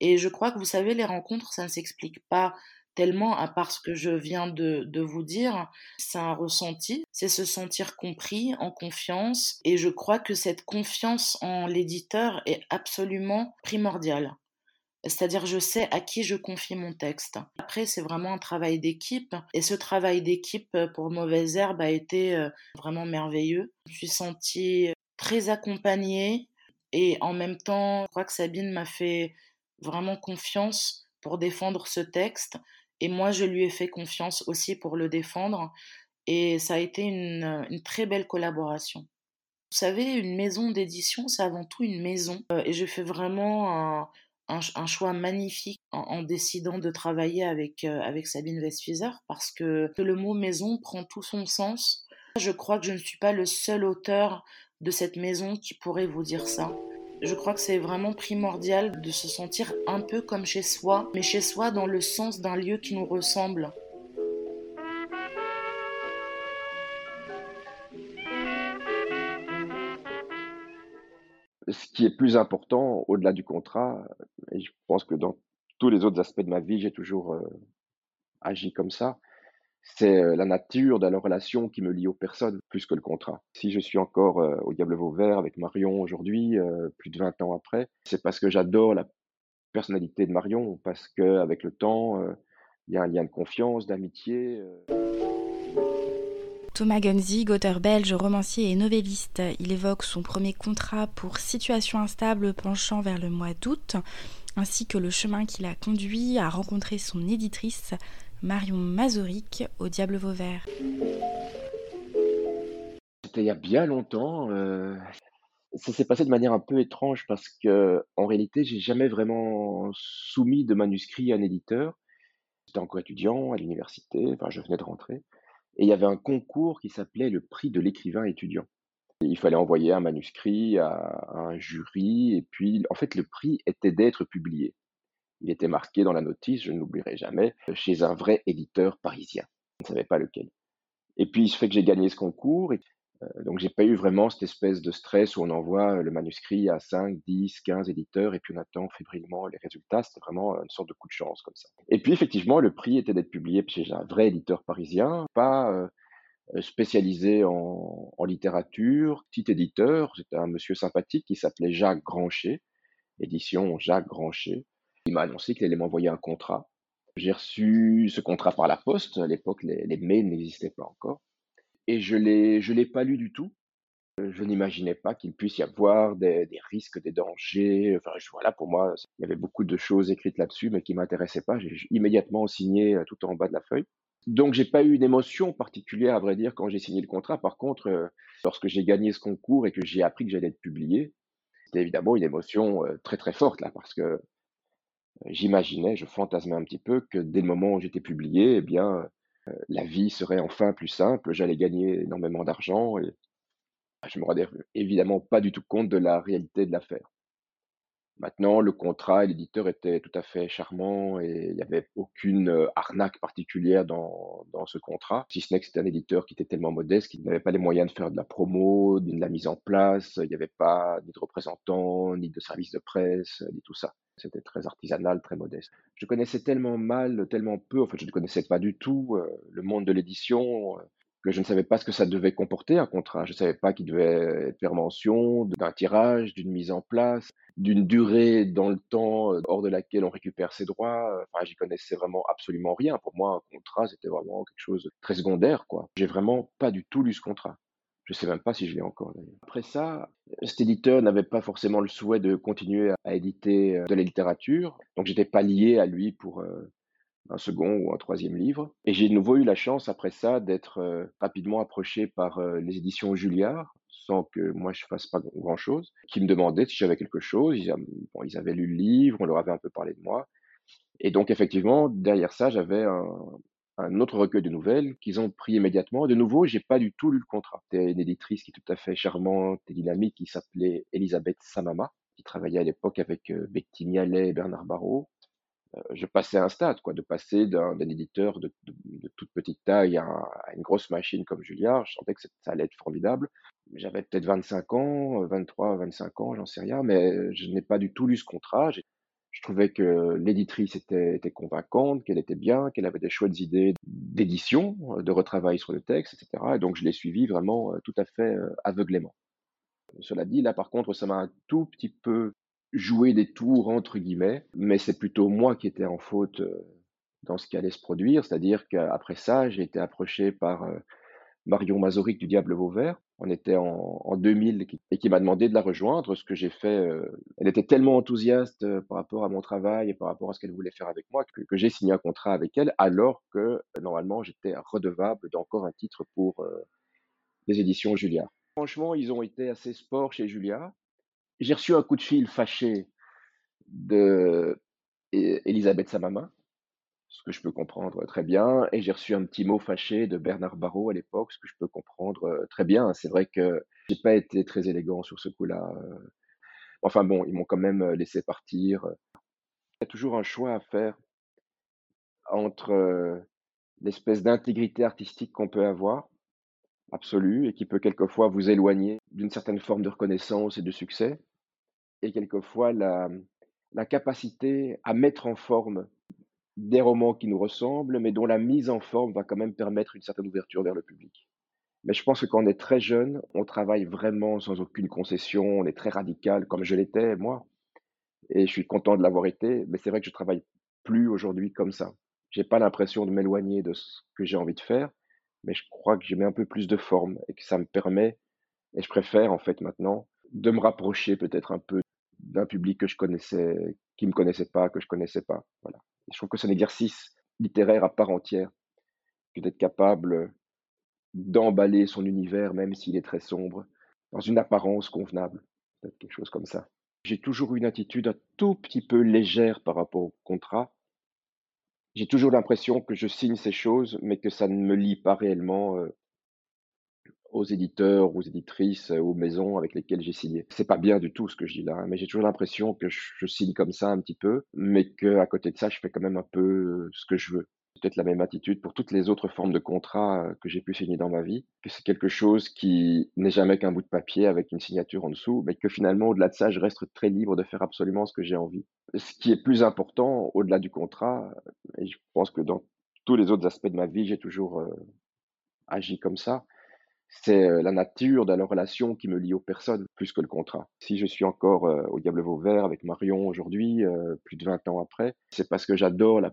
[0.00, 2.54] Et je crois que vous savez, les rencontres, ça ne s'explique pas
[2.94, 5.70] tellement à part ce que je viens de vous dire.
[5.98, 9.60] C'est un ressenti, c'est se sentir compris, en confiance.
[9.64, 14.34] Et je crois que cette confiance en l'éditeur est absolument primordiale.
[15.04, 17.38] C'est-à-dire, je sais à qui je confie mon texte.
[17.58, 19.34] Après, c'est vraiment un travail d'équipe.
[19.54, 23.72] Et ce travail d'équipe euh, pour Mauvaise Herbe a été euh, vraiment merveilleux.
[23.86, 26.48] Je me suis sentie très accompagnée.
[26.92, 29.34] Et en même temps, je crois que Sabine m'a fait
[29.80, 32.58] vraiment confiance pour défendre ce texte.
[33.00, 35.72] Et moi, je lui ai fait confiance aussi pour le défendre.
[36.26, 39.00] Et ça a été une, une très belle collaboration.
[39.00, 42.42] Vous savez, une maison d'édition, c'est avant tout une maison.
[42.52, 44.08] Euh, et je fais vraiment un
[44.50, 50.14] un, choix magnifique en, décidant de travailler avec, euh, avec Sabine Westphizer parce que, le
[50.14, 52.06] mot maison prend tout son sens.
[52.36, 54.44] Je crois que je ne suis pas le seul auteur
[54.80, 56.72] de cette maison qui pourrait vous dire ça.
[57.22, 61.22] Je crois que c'est vraiment primordial de se sentir un peu comme chez soi, mais
[61.22, 63.72] chez soi dans le sens d'un lieu qui nous ressemble.
[71.72, 74.04] Ce qui est plus important au-delà du contrat,
[74.52, 75.36] et je pense que dans
[75.78, 77.40] tous les autres aspects de ma vie, j'ai toujours euh,
[78.40, 79.18] agi comme ça,
[79.82, 83.00] c'est euh, la nature de la relation qui me lie aux personnes plus que le
[83.00, 83.42] contrat.
[83.54, 86.56] Si je suis encore euh, au Diable Vauvert avec Marion aujourd'hui,
[86.98, 89.08] plus de 20 ans après, c'est parce que j'adore la
[89.72, 92.22] personnalité de Marion, parce qu'avec le temps,
[92.88, 94.60] il y a un lien de confiance, d'amitié.
[96.80, 102.54] Thomas Gunzig, auteur belge, romancier et novelliste, il évoque son premier contrat pour Situation instable
[102.54, 103.96] penchant vers le mois d'août,
[104.56, 107.92] ainsi que le chemin qui l'a conduit à rencontrer son éditrice,
[108.42, 110.64] Marion Mazoric, au Diable Vauvert.
[113.24, 114.50] C'était il y a bien longtemps.
[114.50, 114.96] Euh,
[115.74, 119.90] ça s'est passé de manière un peu étrange parce que, en réalité, j'ai jamais vraiment
[119.92, 121.98] soumis de manuscrit à un éditeur.
[122.64, 125.22] J'étais encore étudiant à l'université, enfin, je venais de rentrer.
[125.80, 128.66] Et il y avait un concours qui s'appelait le prix de l'écrivain étudiant.
[129.22, 133.90] Il fallait envoyer un manuscrit à, un jury, et puis en fait le prix était
[133.90, 134.74] d'être publié.
[135.40, 139.44] Il était marqué dans la notice, je ne l'oublierai jamais, chez un vrai éditeur parisien.
[139.80, 140.50] Je ne savais pas lequel.
[141.16, 142.78] Et puis il se fait que j'ai gagné ce concours, euh,
[143.44, 146.80] donc, j'ai pas eu vraiment cette espèce de stress où on envoie le manuscrit à
[146.80, 150.02] 5, 10, 15 éditeurs et puis on attend fébrilement les résultats.
[150.02, 151.68] C'était vraiment une sorte de coup de chance comme ça.
[151.90, 156.62] Et puis, effectivement, le prix était d'être publié chez un vrai éditeur parisien, pas euh,
[156.62, 160.12] spécialisé en, littérature, petit éditeur.
[160.16, 162.62] C'était un monsieur sympathique qui s'appelait Jacques Granchet,
[163.20, 164.64] édition Jacques Granchet.
[165.04, 166.70] Il m'a annoncé qu'il allait m'envoyer un contrat.
[167.16, 169.18] J'ai reçu ce contrat par la poste.
[169.18, 171.20] À l'époque, les, les mails n'existaient pas encore
[171.86, 173.52] et je l'ai je l'ai pas lu du tout.
[174.20, 177.96] Euh, je n'imaginais pas qu'il puisse y avoir des, des, risques, des dangers.
[177.98, 181.42] Enfin, voilà, pour moi, il y avait beaucoup de choses écrites là-dessus, mais qui m'intéressaient
[181.42, 181.58] pas.
[181.58, 183.84] J'ai immédiatement signé euh, tout en bas de la feuille.
[184.26, 187.38] Donc, j'ai pas eu une émotion particulière, à vrai dire, quand j'ai signé le contrat.
[187.38, 188.08] Par contre, euh,
[188.44, 191.14] lorsque j'ai gagné ce concours et que j'ai appris que j'allais être publié,
[191.66, 194.20] c'était évidemment une émotion très très forte là, parce que
[195.26, 199.08] j'imaginais, je fantasmais un petit peu que dès le moment où j'étais publié, eh bien,
[199.68, 203.14] la vie serait enfin plus simple, j'allais gagner énormément d'argent et
[204.08, 207.10] je me rendais évidemment pas du tout compte de la réalité de l'affaire.
[208.20, 212.68] Maintenant, le contrat et l'éditeur étaient tout à fait charmants et il n'y avait aucune
[212.76, 216.44] arnaque particulière dans, dans ce contrat, si ce n'est que c'était un éditeur qui était
[216.44, 219.30] tellement modeste qu'il n'avait pas les moyens de faire de la promo, ni de la
[219.30, 223.42] mise en place, il n'y avait pas ni de représentants, ni de service de presse,
[223.54, 223.94] ni tout ça.
[224.18, 225.70] C'était très artisanal, très modeste.
[225.94, 229.18] Je connaissais tellement mal, tellement peu, en fait, je ne connaissais pas du tout
[229.50, 230.76] le monde de l'édition,
[231.22, 233.24] que je ne savais pas ce que ça devait comporter un contrat.
[233.24, 237.86] Je ne savais pas qu'il devait faire mention d'un tirage, d'une mise en place, d'une
[237.86, 241.24] durée dans le temps euh, hors de laquelle on récupère ses droits.
[241.32, 242.98] Enfin, j'y connaissais vraiment absolument rien.
[242.98, 245.88] Pour moi, un contrat, c'était vraiment quelque chose de très secondaire, quoi.
[245.96, 247.58] J'ai vraiment pas du tout lu ce contrat.
[248.10, 250.10] Je sais même pas si je l'ai encore Après ça,
[250.42, 254.76] cet éditeur n'avait pas forcément le souhait de continuer à éditer euh, de la littérature,
[254.96, 256.72] donc j'étais pas lié à lui pour euh,
[257.30, 258.74] un second ou un troisième livre.
[258.84, 262.76] Et j'ai de nouveau eu la chance après ça d'être euh, rapidement approché par les
[262.76, 266.96] éditions Julliard, sans que moi je fasse pas grand chose, qui me demandaient si j'avais
[266.96, 267.56] quelque chose.
[267.58, 267.74] Ils,
[268.24, 270.28] ils avaient lu le livre, on leur avait un peu parlé de moi.
[271.00, 276.06] Et donc effectivement, derrière ça, j'avais un, autre recueil de nouvelles qu'ils ont pris immédiatement.
[276.06, 277.62] De nouveau, j'ai pas du tout lu le contrat.
[277.64, 281.90] C'était une éditrice qui est tout à fait charmante et dynamique qui s'appelait Elisabeth Samama,
[282.16, 285.08] qui travaillait à l'époque avec euh, Betty Mialet et Bernard Barrault.
[285.76, 288.52] Euh, je passais un stade, quoi, de passer d'un éditeur de,
[289.16, 290.06] toute petite taille à,
[290.56, 291.86] une grosse machine comme Julliard.
[291.86, 293.28] Je sentais que ça allait être formidable.
[293.74, 297.92] J'avais peut-être 25 ans, 23, 25 ans, j'en sais rien, mais je n'ai pas du
[297.92, 298.70] tout lu ce contrat.
[299.30, 303.74] Je trouvais que l'éditrice était, était convaincante, qu'elle était bien, qu'elle avait des chouettes idées
[303.86, 306.54] d'édition, euh, de retravail sur le texte, etc.
[306.56, 309.14] Et donc je l'ai suivi vraiment euh, tout à fait euh, aveuglément.
[310.00, 312.34] Cela dit, là par contre, ça m'a un tout petit peu
[312.72, 316.42] joué des tours entre guillemets, mais c'est plutôt moi qui étais en faute
[317.24, 320.66] dans ce qui allait se produire, c'est-à-dire qu'après ça, j'ai été approché par
[321.46, 323.00] Marion Mazoric du Diable Vauvert.
[323.18, 326.48] On était en, en 2000 et qui m'a demandé de la rejoindre, ce que j'ai
[326.48, 326.78] fait.
[326.78, 330.32] Euh, elle était tellement enthousiaste euh, par rapport à mon travail et par rapport à
[330.32, 333.38] ce qu'elle voulait faire avec moi que, j'ai signé un contrat avec elle, alors que
[333.38, 336.46] euh, normalement j'étais redevable d'encore un titre pour
[337.46, 338.30] les éditions Julia.
[338.52, 340.72] Franchement, ils ont été assez sport chez Julia.
[341.40, 342.86] J'ai reçu un coup de fil fâché
[343.68, 344.60] de
[345.12, 346.30] Elisabeth Samama,
[347.08, 348.68] ce que je peux comprendre très bien.
[348.72, 351.54] Et j'ai reçu un petit mot fâché de Bernard Barrault à l'époque, ce que je
[351.58, 352.92] peux comprendre euh, très bien.
[352.92, 355.72] C'est vrai que j'ai pas été très élégant sur ce coup-là.
[355.76, 356.12] Euh.
[356.82, 358.86] Enfin bon, ils m'ont quand même euh, laissé partir.
[359.14, 360.96] Il y a toujours un choix à faire
[362.26, 363.24] entre
[363.80, 366.08] l'espèce d'intégrité artistique qu'on peut avoir,
[366.92, 371.18] absolue, et qui peut quelquefois vous éloigner d'une certaine forme de reconnaissance et de succès,
[372.02, 373.08] et quelquefois la,
[373.72, 375.86] la capacité à mettre en forme
[376.56, 379.96] des romans qui nous ressemblent, mais dont la mise en forme va quand même permettre
[379.96, 381.26] une certaine ouverture vers le public.
[381.84, 385.60] Mais je pense que quand on est très jeune, on travaille vraiment sans aucune concession,
[385.60, 387.46] on est très radical, comme je l'étais, moi.
[388.28, 390.44] Et je suis content de l'avoir été, mais c'est vrai que je travaille
[390.84, 391.94] plus aujourd'hui comme ça.
[392.30, 394.90] J'ai pas l'impression de m'éloigner de ce que j'ai envie de faire,
[395.42, 397.64] mais je crois que j'ai mis un peu plus de forme et que ça me
[397.64, 398.18] permet,
[398.74, 401.80] et je préfère en fait maintenant, de me rapprocher peut-être un peu
[402.30, 405.44] d'un public que je connaissais, qui me connaissait pas, que je connaissais pas.
[405.62, 405.78] Voilà.
[406.10, 408.50] je trouve que c'est un exercice littéraire à part entière,
[409.34, 410.32] que d'être capable
[411.14, 413.66] d'emballer son univers, même s'il est très sombre,
[414.12, 415.42] dans une apparence convenable,
[415.80, 416.68] peut-être quelque chose comme ça.
[417.02, 420.72] J'ai toujours eu une attitude un tout petit peu légère par rapport au contrat.
[421.94, 425.14] J'ai toujours l'impression que je signe ces choses, mais que ça ne me lie pas
[425.14, 425.96] réellement euh,
[427.32, 430.46] aux éditeurs, aux éditrices, aux maisons avec lesquelles j'ai signé.
[430.50, 432.74] C'est pas bien du tout ce que je dis là, hein, mais j'ai toujours l'impression
[432.74, 435.78] que je, signe comme ça un petit peu, mais que à côté de ça, je
[435.78, 437.48] fais quand même un peu euh, ce que je veux
[437.80, 440.74] peut-être la même attitude pour toutes les autres formes de contrats euh, que j'ai pu
[440.74, 444.26] signer dans ma vie, que c'est quelque chose qui n'est jamais qu'un bout de papier
[444.26, 447.36] avec une signature en dessous, mais que finalement, au-delà de ça, je reste très libre
[447.36, 448.64] de faire absolument ce que j'ai envie.
[448.94, 451.30] Ce qui est plus important, au-delà du contrat,
[451.78, 452.62] et je pense que dans
[453.04, 454.68] tous les autres aspects de ma vie, j'ai toujours euh,
[455.68, 456.44] agi comme ça,
[457.10, 460.28] c'est euh, la nature de la relation qui me lie aux personnes plus que le
[460.28, 460.68] contrat.
[460.78, 463.84] Si je suis encore au Diable Vauvert avec Marion aujourd'hui,
[464.24, 466.32] plus de 20 ans après, c'est parce que j'adore la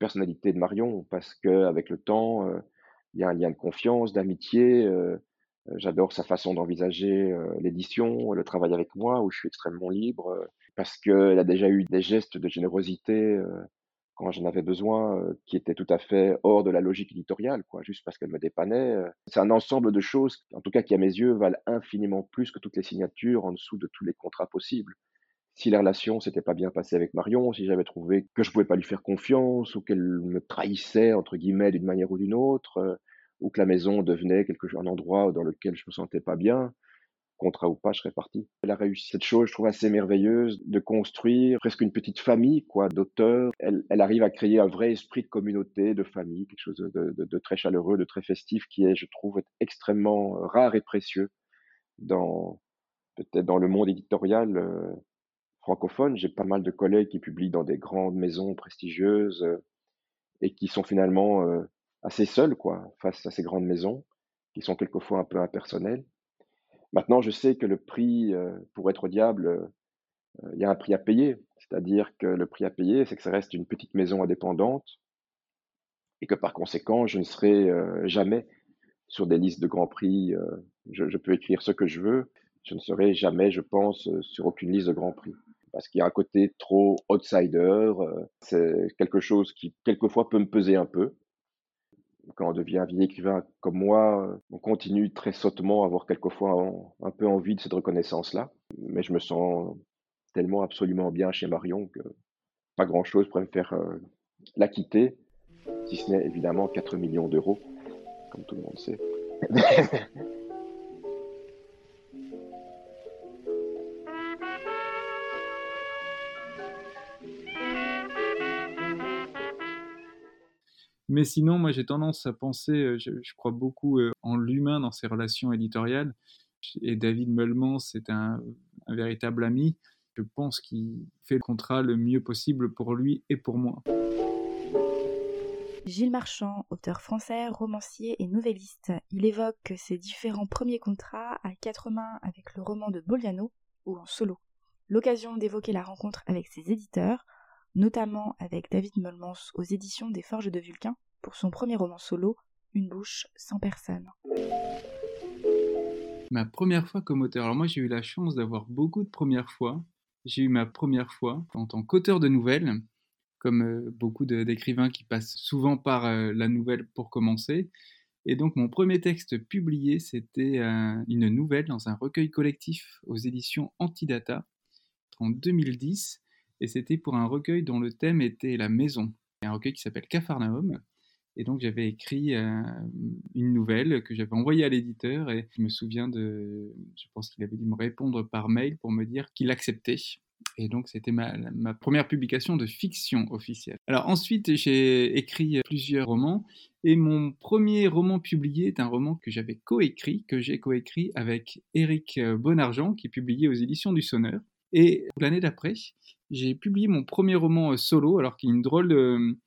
[0.00, 2.58] personnalité de Marion parce qu'avec le temps, euh,
[3.14, 4.84] il y a un lien de confiance, d'amitié.
[4.84, 5.22] Euh,
[5.68, 10.48] euh, j'adore sa façon d'envisager l'édition, le travail avec moi, où je suis extrêmement libre,
[10.74, 13.38] parce qu'elle a déjà eu des gestes de générosité
[14.20, 17.82] quand j'en avais besoin, qui étaient tout à fait hors de la logique éditoriale, quoi,
[17.82, 18.96] juste parce qu'elle me dépannait.
[19.26, 22.50] C'est un ensemble de choses, en tout cas qui à mes yeux valent infiniment plus
[22.50, 24.94] que toutes les signatures en dessous de tous les contrats possibles
[25.54, 28.64] si la relation s'était pas bien passée avec Marion, si j'avais trouvé que je pouvais
[28.64, 32.78] pas lui faire confiance ou qu'elle me trahissait entre guillemets d'une manière ou d'une autre,
[32.78, 32.96] euh,
[33.40, 36.72] ou que la maison devenait quelque un endroit dans lequel je me sentais pas bien,
[37.40, 38.46] contrat ou pas, je serais parti.
[38.62, 42.64] Elle a réussi cette chose, je trouve assez merveilleuse, de construire presque une petite famille
[42.66, 43.50] quoi d'auteurs.
[43.58, 47.56] Elle, arrive à créer un vrai esprit de communauté, de famille, quelque chose de très
[47.56, 51.30] chaleureux, de très festif, qui est, je trouve, extrêmement rare et précieux
[51.98, 52.60] dans
[53.16, 54.56] peut-être dans le monde éditorial.
[54.56, 54.94] Euh,
[55.60, 56.16] francophone.
[56.16, 59.62] J'ai pas mal de collègues qui publient dans des grandes maisons prestigieuses euh,
[60.40, 61.62] et qui sont finalement euh,
[62.02, 64.04] assez seuls quoi, face à ces grandes maisons,
[64.54, 66.04] qui sont quelquefois un peu impersonnelles.
[66.92, 69.70] Maintenant, je sais que le prix, euh, pour être au diable,
[70.52, 71.36] il y a un prix à payer.
[71.58, 75.00] C'est-à-dire que le prix à payer, c'est que ça reste une petite maison indépendante
[76.20, 77.68] et que par conséquent, je ne serai
[78.04, 78.46] jamais
[79.08, 80.34] sur des listes de grands prix.
[80.90, 82.32] Je, peux écrire ce que je veux.
[82.64, 85.34] Je ne serai jamais, je pense, sur aucune liste de grands prix
[85.72, 87.58] parce qu'il y a un côté trop outsider.
[87.58, 91.14] Euh, c'est quelque chose qui, quelquefois, peut me peser un peu.
[92.34, 96.06] Quand on devient un vieil écrivain comme moi, euh, on continue très sottement à avoir
[96.06, 98.50] quelquefois un peu envie de cette reconnaissance-là.
[98.78, 99.76] Mais je me sens
[100.34, 102.00] tellement absolument bien chez Marion que
[102.76, 104.00] pas grand-chose pourrait me faire euh,
[104.56, 105.16] la quitter,
[105.86, 107.58] si ce n'est évidemment 4 millions d'euros,
[108.30, 108.98] comme tout le monde sait.
[121.10, 125.52] Mais sinon, moi, j'ai tendance à penser, je, crois beaucoup en l'humain dans ses relations
[125.52, 126.14] éditoriales.
[126.82, 128.40] Et David Meulman, c'est un,
[128.86, 129.76] véritable ami.
[130.14, 133.82] Je pense qu'il fait le contrat le mieux possible pour lui et pour moi.
[135.84, 141.90] Gilles Marchand, auteur français, romancier et nouvelliste, il évoque ses différents premiers contrats à quatre
[141.90, 143.50] mains avec le roman de Boliano
[143.84, 144.38] ou en solo.
[144.88, 147.26] L'occasion d'évoquer la rencontre avec ses éditeurs,
[147.74, 152.36] notamment avec David Molmans aux éditions des Forges de Vulcain, pour son premier roman solo,
[152.72, 154.08] Une bouche sans personne.
[156.30, 157.44] Ma première fois comme auteur.
[157.44, 159.84] Alors moi j'ai eu la chance d'avoir beaucoup de premières fois.
[160.24, 162.80] J'ai eu ma première fois en tant qu'auteur de nouvelles,
[163.38, 167.70] comme euh, beaucoup d'écrivains qui passent souvent par euh, la nouvelle pour commencer.
[168.26, 173.16] Et donc mon premier texte publié, c'était euh, une nouvelle dans un recueil collectif aux
[173.16, 174.46] éditions Antidata
[175.18, 176.22] en 2010
[176.60, 179.12] et c'était pour un recueil dont le thème était la maison.
[179.42, 180.80] Un recueil qui s'appelle Capharnaüm.
[181.36, 182.60] Et donc j'avais écrit euh,
[183.34, 187.44] une nouvelle que j'avais envoyée à l'éditeur et je me souviens de, je pense qu'il
[187.44, 189.96] avait dû me répondre par mail pour me dire qu'il acceptait.
[190.58, 191.32] Et donc c'était ma,
[191.74, 193.78] première publication de fiction officielle.
[193.86, 196.44] Alors ensuite j'ai écrit plusieurs romans
[196.82, 201.62] et mon premier roman publié est un roman que j'avais coécrit, que j'ai coécrit avec
[201.74, 204.40] Éric Bonargent qui publiait aux éditions du Sonneur.
[204.72, 205.74] Et l'année d'après,
[206.30, 209.38] j'ai publié mon premier roman solo, alors qu'il y a une drôle de,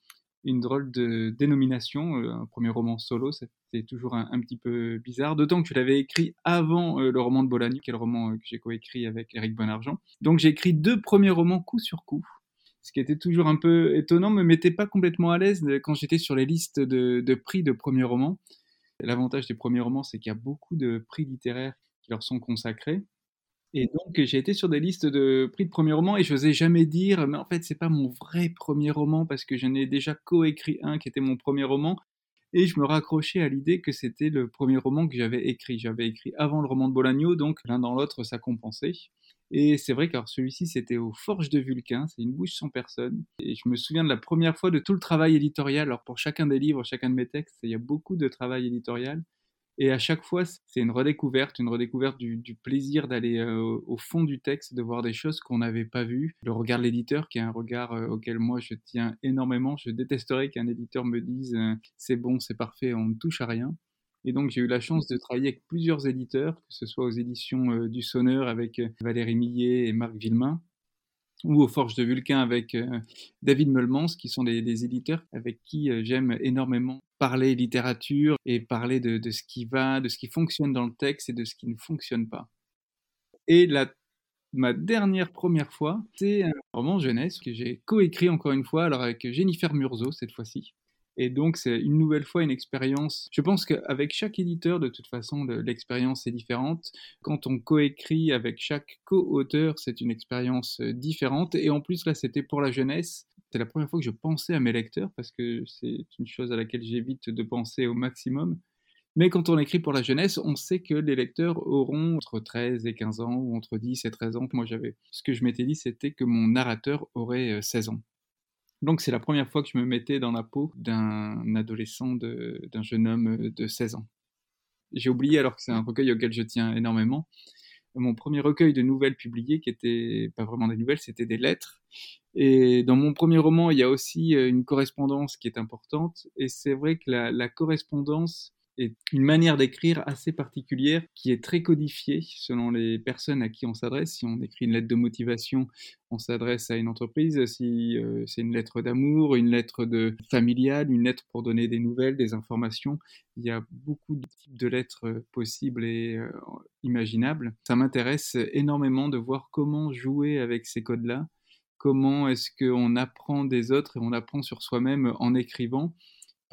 [0.43, 2.15] une drôle de dénomination.
[2.15, 5.35] un premier roman solo, c'était toujours un, petit peu bizarre.
[5.35, 8.43] D'autant que je l'avais écrit avant le roman de Bolagne, qui est le roman que
[8.43, 9.97] j'ai coécrit avec Eric Bonargent.
[10.21, 12.23] Donc j'ai écrit deux premiers romans coup sur coup
[12.83, 16.17] ce qui était toujours un peu étonnant, me mettait pas complètement à l'aise quand j'étais
[16.17, 18.37] sur les listes de, prix de premiers romans.
[18.99, 22.39] L'avantage des premiers romans, c'est qu'il y a beaucoup de prix littéraires qui leur sont
[22.39, 23.03] consacrés.
[23.75, 26.53] Et donc, j'ai été sur des listes de prix de premiers romans et je n'osais
[26.53, 29.87] jamais dire, mais en fait, c'est pas mon vrai premier roman parce que j'en ai
[29.87, 31.97] déjà coécrit un qui était mon premier roman.
[32.53, 35.79] Et je me raccrochais à l'idée que c'était le premier roman que j'avais écrit.
[35.79, 38.91] J'avais écrit avant le roman de Bolagno, donc l'un dans l'autre, ça compensait.
[39.49, 43.23] Et c'est vrai que celui-ci, c'était aux Forges de Vulcain, c'est une bouche sans personne.
[43.39, 45.87] Et je me souviens de la première fois de tout le travail éditorial.
[45.87, 48.67] Alors pour chacun des livres, chacun de mes textes, il y a beaucoup de travail
[48.67, 49.23] éditorial.
[49.79, 54.23] Et à chaque fois, c'est une redécouverte, une redécouverte du, plaisir d'aller euh, au fond
[54.23, 56.35] du texte, de voir des choses qu'on n'avait pas vues.
[56.43, 59.75] Le regard de l'éditeur, qui est un regard euh, auquel moi je tiens énormément.
[59.77, 63.47] Je détesterais qu'un éditeur me dise euh, c'est bon, c'est parfait, on ne touche à
[63.47, 63.75] rien.
[64.25, 67.11] Et donc, j'ai eu la chance de travailler avec plusieurs éditeurs, que ce soit aux
[67.11, 70.61] éditions du Sonneur avec Valérie Millet et Marc Villemain,
[71.43, 72.99] ou aux Forges de Vulcain avec euh,
[73.41, 79.17] David Meulmans, qui sont des, éditeurs avec qui j'aime énormément parler littérature et parler de,
[79.17, 81.67] de, ce qui va, de ce qui fonctionne dans le texte et de ce qui
[81.67, 82.49] ne fonctionne pas.
[83.47, 83.91] Et la,
[84.53, 89.01] ma dernière première fois, c'est un roman jeunesse que j'ai coécrit encore une fois, alors
[89.01, 90.73] avec Jennifer Murzo cette fois-ci.
[91.17, 93.29] Et donc, c'est une nouvelle fois une expérience.
[93.31, 96.91] Je pense qu'avec chaque éditeur, de toute façon, l'expérience est différente.
[97.21, 101.55] Quand on coécrit avec chaque co-auteur, c'est une expérience euh, différente.
[101.55, 103.27] Et en plus, là, c'était pour la jeunesse.
[103.51, 106.51] C'est la première fois que je pensais à mes lecteurs, parce que c'est une chose
[106.51, 108.59] à laquelle j'évite de penser au maximum.
[109.15, 112.87] Mais quand on écrit pour la jeunesse, on sait que les lecteurs auront entre 13
[112.87, 114.47] et 15 ans, ou entre 10 et 13 ans.
[114.53, 118.01] Moi, j'avais, ce que je m'étais dit, c'était que mon narrateur aurait 16 euh, ans.
[118.83, 122.83] Donc c'est la première fois que je me mettais dans la peau d'un adolescent, d'un
[122.83, 124.05] jeune homme euh, de 16 ans.
[124.91, 127.29] J'ai oublié alors que c'est un recueil auquel je tiens énormément.
[127.95, 131.81] Mon premier recueil de nouvelles publiées, qui était pas vraiment des nouvelles, c'était des lettres.
[132.35, 136.27] Et dans mon premier roman, il y a aussi euh, une correspondance qui est importante.
[136.35, 142.21] Et c'est vrai que la correspondance une manière d'écrire assez particulière qui est très codifiée
[142.23, 144.15] selon les personnes à qui on s'adresse.
[144.15, 145.67] Si on écrit une lettre de motivation,
[146.09, 147.43] on s'adresse à une entreprise.
[147.45, 151.79] Si euh, c'est une lettre d'amour, une lettre de familiale, une lettre pour donner des
[151.79, 152.97] nouvelles, des informations,
[153.37, 156.31] il y a beaucoup de types de lettres euh, possibles et euh,
[156.81, 157.55] imaginables.
[157.67, 161.27] Ça m'intéresse énormément de voir comment jouer avec ces codes-là.
[161.77, 165.93] Comment est-ce qu'on apprend des autres et on apprend sur soi-même en écrivant?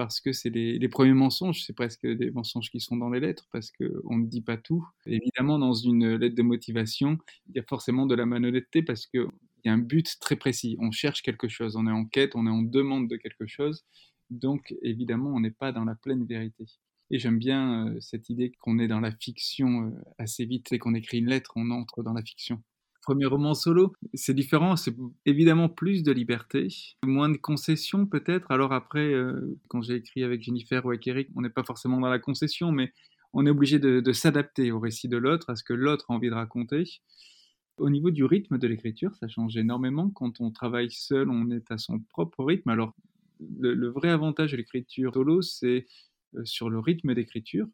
[0.00, 3.46] Parce que c'est les, premiers mensonges, c'est presque des mensonges qui sont dans les lettres,
[3.52, 4.82] parce qu'on ne dit pas tout.
[5.04, 7.18] Évidemment, dans une lettre de motivation,
[7.50, 9.26] il y a forcément de la malhonnêteté, parce qu'il
[9.66, 10.78] y a un but très précis.
[10.80, 13.84] On cherche quelque chose, on est en quête, on est en demande de quelque chose.
[14.30, 16.64] Donc, évidemment, on n'est pas dans la pleine vérité.
[17.10, 20.72] Et j'aime bien euh, cette idée qu'on est dans la fiction euh, assez vite.
[20.72, 22.62] et qu'on écrit une lettre, on entre dans la fiction
[23.10, 24.94] premier roman solo, c'est différent, c'est
[25.26, 26.68] évidemment plus de liberté,
[27.04, 28.48] moins de concessions peut-être.
[28.52, 31.98] Alors après, euh, quand j'ai écrit avec Jennifer ou avec Eric, on n'est pas forcément
[31.98, 32.92] dans la concession, mais
[33.32, 36.28] on est obligé de, s'adapter au récit de l'autre, à ce que l'autre a envie
[36.28, 36.84] de raconter.
[37.78, 40.08] Au niveau du rythme de l'écriture, ça change énormément.
[40.10, 42.70] Quand on travaille seul, on est à son propre rythme.
[42.70, 42.94] Alors,
[43.58, 45.88] le, vrai avantage de l'écriture solo, c'est
[46.36, 47.66] euh, sur le rythme d'écriture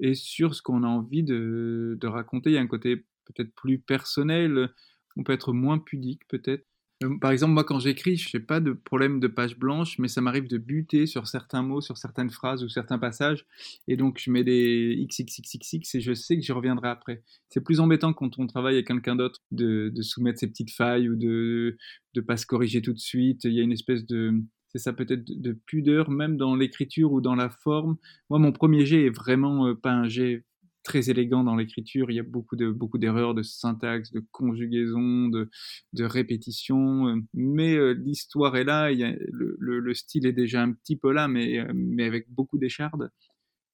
[0.00, 2.50] et sur ce qu'on a envie de, de raconter.
[2.50, 4.70] Il y a un côté peut-être plus personnel,
[5.16, 6.64] on peut être moins pudique peut-être.
[7.02, 10.08] Euh, par exemple, moi quand j'écris, je n'ai pas de problème de page blanche, mais
[10.08, 13.44] ça m'arrive de buter sur certains mots, sur certaines phrases ou certains passages,
[13.88, 17.22] et donc je mets des XXXXX et je sais que j'y reviendrai après.
[17.48, 21.16] C'est plus embêtant quand on travaille avec quelqu'un d'autre de, soumettre ses petites failles ou
[21.16, 21.76] de
[22.16, 23.44] ne pas se corriger tout de suite.
[23.44, 24.34] Il y a une espèce de,
[24.68, 27.96] c'est ça peut-être de pudeur, même dans l'écriture ou dans la forme.
[28.30, 30.44] Moi, mon premier jet est vraiment euh, pas un jet
[30.82, 32.10] très élégant dans l'écriture.
[32.10, 35.50] Il y a beaucoup de beaucoup d'erreurs de syntaxe, de conjugaison, de,
[35.92, 37.08] de répétition.
[37.08, 38.90] Euh, mais euh, l'histoire est là.
[38.90, 43.10] Le, le, style est déjà un petit peu là, mais, euh, mais avec beaucoup d'échardes.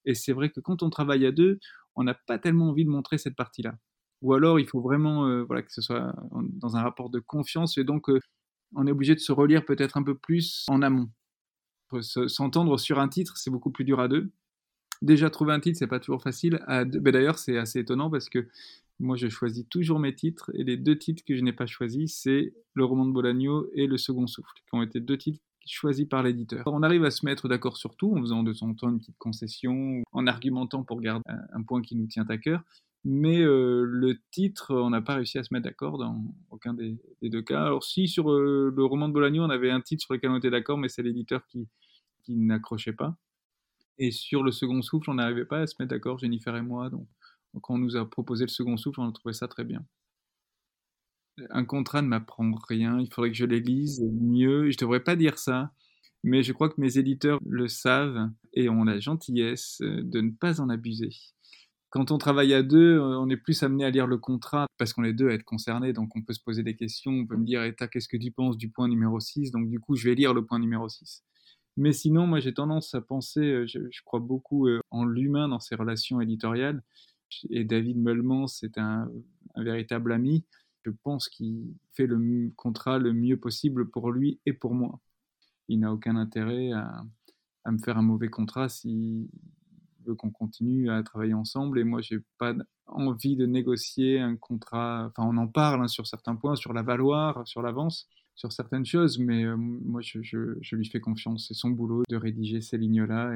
[0.05, 1.59] Et c'est vrai que quand on travaille à deux,
[1.97, 3.75] on n'a pas tellement envie de montrer cette partie-là.
[4.23, 7.79] Ou alors, il faut vraiment voilà, que ce soit dans un rapport de confiance.
[7.79, 8.09] Et donc,
[8.75, 11.09] on est obligé de se relire peut-être un peu plus en amont.
[12.01, 14.33] S'entendre sur un titre, c'est beaucoup plus dur à deux
[15.03, 16.61] déjà trouver un titre, c'est pas toujours facile.
[16.69, 18.49] Mais d'ailleurs, c'est assez étonnant parce que
[19.01, 22.15] moi, je choisis toujours mes titres et les deux titres que je n'ai pas choisis,
[22.15, 25.41] c'est le roman de Bolagno et le Second Souffle, qui ont été deux titres
[25.71, 26.63] choisis par l'éditeur.
[26.67, 29.19] On arrive à se mettre d'accord sur tout en faisant de en temps une petite
[29.19, 31.23] concession, en argumentant pour garder
[31.53, 32.63] un point qui nous tient à cœur.
[33.05, 37.43] Mais le titre, on n'a pas réussi à se mettre d'accord dans aucun des, deux
[37.43, 37.65] cas.
[37.65, 40.51] Alors si sur le roman de Bolagno, on avait un titre sur lequel on était
[40.51, 41.69] d'accord, mais c'est l'éditeur qui
[42.29, 43.17] n'accrochait pas.
[43.99, 46.89] Et sur le second souffle, on n'arrivait pas à se mettre d'accord, Jennifer et moi.
[46.91, 47.09] Donc,
[47.63, 49.85] quand on nous a proposé le second souffle, on a trouvé ça très bien.
[51.51, 54.71] Un contrat ne m'apprend rien, il faudrait que je les lise mieux.
[54.71, 55.73] Je ne devrais pas dire ça,
[56.25, 60.61] mais je crois que mes éditeurs le savent et ont la gentillesse de ne pas
[60.61, 61.11] en abuser.
[61.91, 65.05] Quand on travaille à deux, on est plus amené à lire le contrat parce qu'on
[65.05, 67.47] est deux à être concernés, donc on peut se poser des questions, on peut me
[67.47, 70.15] dire, Eta, qu'est-ce que tu penses du point numéro 6 Donc du coup, je vais
[70.15, 71.25] lire le point numéro 6.
[71.79, 76.21] Mais sinon, moi, j'ai tendance à penser, je, crois beaucoup en l'humain dans ses relations
[76.21, 76.83] éditoriales.
[77.51, 79.09] Et David Meulman, c'est un,
[79.57, 80.45] véritable ami.
[80.85, 85.01] Je pense qu'il fait le contrat le mieux possible pour lui et pour moi.
[85.69, 87.05] Il n'a aucun intérêt à,
[87.71, 89.31] me faire un mauvais contrat si
[90.19, 91.79] qu'on continue à travailler ensemble.
[91.79, 92.55] Et moi, j'ai pas
[92.87, 95.11] envie de négocier un contrat.
[95.11, 98.09] Enfin, on en parle hein, sur certains points, sur la valoir, sur l'avance,
[98.39, 101.49] sur certaines choses, mais euh, moi, je, lui fais confiance.
[101.49, 103.35] C'est son boulot de rédiger ces lignes-là.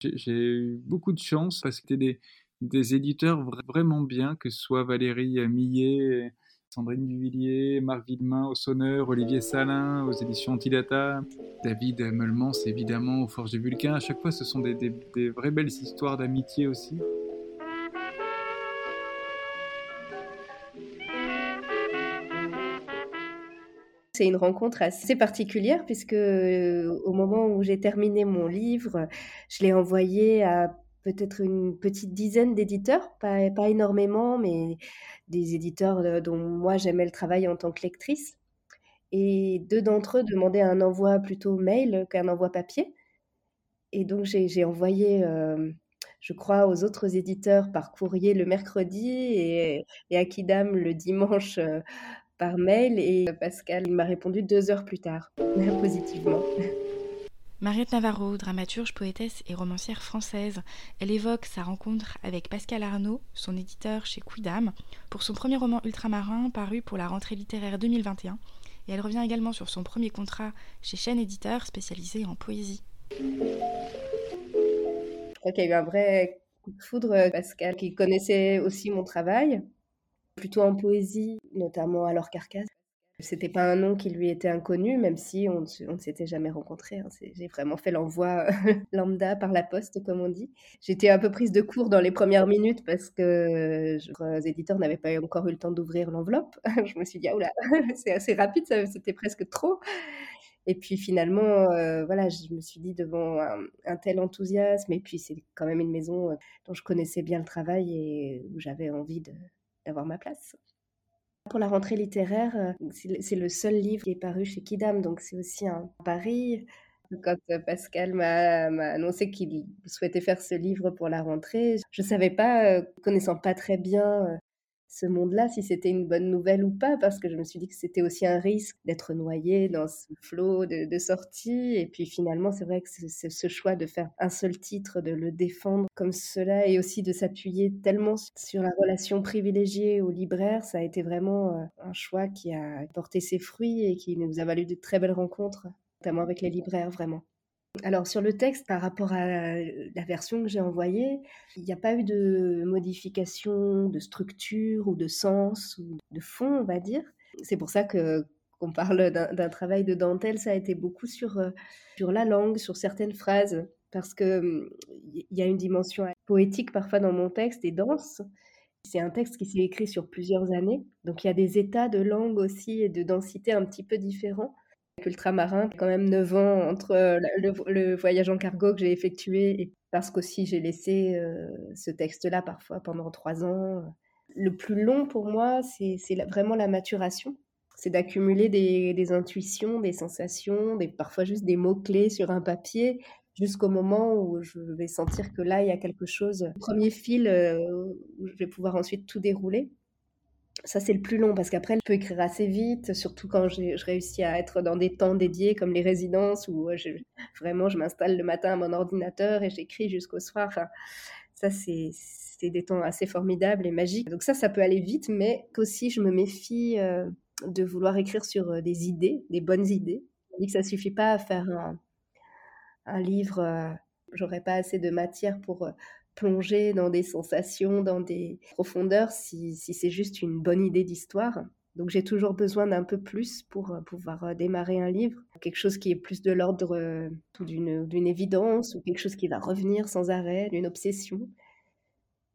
[0.00, 2.18] J'ai eu beaucoup de chance parce que c'était
[2.60, 6.32] des, éditeurs vraiment bien, que ce soit Valérie Millet
[6.68, 11.22] Sandrine Duvillier, Marc Villemain au Sonneur, Olivier Salin aux éditions Antidata,
[11.62, 13.94] David Meulmans évidemment aux Forges de Vulcain.
[13.94, 14.90] À chaque fois, ce sont des
[15.30, 16.98] vraies belles histoires d'amitié aussi.
[24.16, 29.08] C'est une rencontre assez particulière puisque euh, au moment où j'ai terminé mon livre,
[29.48, 34.78] je l'ai envoyé à peut-être une petite dizaine d'éditeurs, pas, énormément, mais
[35.28, 38.38] des éditeurs dont moi j'aimais le travail en tant que lectrice.
[39.12, 42.94] Et deux d'entre eux demandaient un envoi plutôt mail qu'un envoi papier.
[43.92, 45.24] Et donc j'ai envoyé,
[46.20, 49.08] je crois, aux autres éditeurs par courrier le mercredi
[50.10, 51.58] et à Kidam le dimanche
[52.38, 52.98] par mail.
[52.98, 55.32] Et Pascal, m'a répondu deux heures plus tard,
[55.80, 56.42] positivement.
[57.60, 60.60] Mariette Navarro, dramaturge, poétesse et romancière française,
[61.00, 64.72] elle évoque sa rencontre avec Pascal Arnaud, son éditeur chez Quidam,
[65.08, 68.38] pour son premier roman ultramarin paru pour la rentrée littéraire 2021,
[68.86, 72.82] et elle revient également sur son premier contrat chez Chaîne Éditeur spécialisé en poésie.
[73.12, 73.24] Je
[75.40, 79.04] crois qu'il y a eu un vrai coup de foudre, Pascal, qui connaissait aussi mon
[79.04, 79.62] travail,
[80.36, 82.68] plutôt en poésie, notamment à l'Or Carcasse.
[83.20, 86.98] C'était pas un nom qui lui était inconnu, même si on, ne s'était jamais rencontrés.
[86.98, 87.08] Hein.
[87.34, 88.46] J'ai vraiment fait l'envoi
[88.92, 90.50] lambda par la poste, comme on dit.
[90.80, 94.96] J'étais un peu prise de court dans les premières minutes parce que les éditeurs n'avaient
[94.96, 96.58] pas encore eu le temps d'ouvrir l'enveloppe.
[96.86, 97.50] je me suis dit, ah oula,
[97.94, 99.78] c'est assez rapide, c'était presque trop.
[100.66, 103.38] Et puis finalement, euh, voilà, je me suis dit devant
[103.84, 107.38] un, tel enthousiasme, et puis c'est quand même une maison euh, dont je connaissais bien
[107.38, 109.20] le travail et où j'avais envie
[109.86, 110.56] d'avoir ma place.
[111.50, 115.20] Pour la rentrée littéraire, euh, c'est le seul livre qui est paru chez Kidam, donc
[115.20, 116.66] c'est aussi un pari.
[117.22, 118.64] Quand euh, Pascal m'a
[118.94, 123.36] annoncé qu'il souhaitait faire ce livre pour la rentrée, je ne savais pas, euh, connaissant
[123.36, 124.38] pas très bien
[124.88, 127.68] ce monde-là, si c'était une bonne nouvelle ou pas, parce que je me suis dit
[127.68, 131.76] que c'était aussi un risque d'être noyé dans ce flot de, de sorties.
[131.76, 135.32] Et puis finalement, c'est vrai que ce choix de faire un seul titre, de le
[135.32, 140.78] défendre comme cela, et aussi de s'appuyer tellement sur la relation privilégiée au libraire, ça
[140.78, 144.44] a été vraiment euh, un choix qui a porté ses fruits et qui nous a
[144.44, 145.66] valu de très belles rencontres,
[146.00, 147.24] notamment avec les libraires, vraiment.
[147.82, 151.20] Alors sur le texte, par rapport à la version que j'ai envoyée,
[151.56, 156.60] il n'y a pas eu de modification de structure ou de sens ou de fond,
[156.60, 157.02] on va dire.
[157.42, 158.24] C'est pour ça que
[158.60, 161.50] qu'on parle d'un travail de dentelle, ça a été beaucoup sur, euh,
[161.96, 164.68] sur la langue, sur certaines phrases, parce qu'il
[165.12, 168.22] il y a une dimension poétique parfois dans mon texte et dense.
[168.84, 171.88] C'est un texte qui s'est écrit sur plusieurs années, donc il y a des états
[171.88, 174.54] de langue aussi et de densité un petit peu différents
[175.04, 177.20] ultramarin, quand même 9 ans entre euh,
[177.66, 182.42] le, voyage en cargo que j'ai effectué et parce qu'aussi j'ai laissé euh, ce texte-là
[182.42, 183.82] parfois pendant 3 ans.
[184.34, 187.36] Le plus long pour moi, c'est vraiment la maturation.
[187.76, 193.00] C'est d'accumuler des, intuitions, des sensations, des, parfois juste des mots-clés sur un papier
[193.34, 197.26] jusqu'au moment où je vais sentir que là, il y a quelque chose, premier fil
[197.26, 197.58] euh,
[198.18, 199.70] où je vais pouvoir ensuite tout dérouler.
[200.64, 203.84] Ça, c'est le plus long parce qu'après, je peux écrire assez vite, surtout quand je
[203.84, 206.88] réussis à être dans des temps dédiés comme les résidences où je,
[207.38, 210.50] vraiment je m'installe le matin à mon ordinateur et j'écris jusqu'au soir.
[211.34, 211.92] Ça, c'est
[212.50, 214.08] des temps assez formidables et magiques.
[214.08, 217.08] Donc ça, ça peut aller vite, mais qu'aussi je me méfie euh,
[217.46, 220.04] de vouloir écrire sur euh, des idées, des bonnes idées.
[220.32, 221.46] Je dis que ça suffit pas à faire
[222.86, 223.70] un, livre, euh,
[224.12, 225.70] j'aurais pas assez de matière pour
[226.14, 231.44] plonger dans des sensations, dans des profondeurs, si, si c'est juste une bonne idée d'histoire.
[231.76, 235.56] Donc j'ai toujours besoin d'un peu plus pour euh, pouvoir euh, démarrer un livre, quelque
[235.56, 237.10] chose qui est plus de l'ordre euh,
[237.40, 241.28] d'une évidence ou quelque chose qui va revenir sans arrêt, d'une obsession.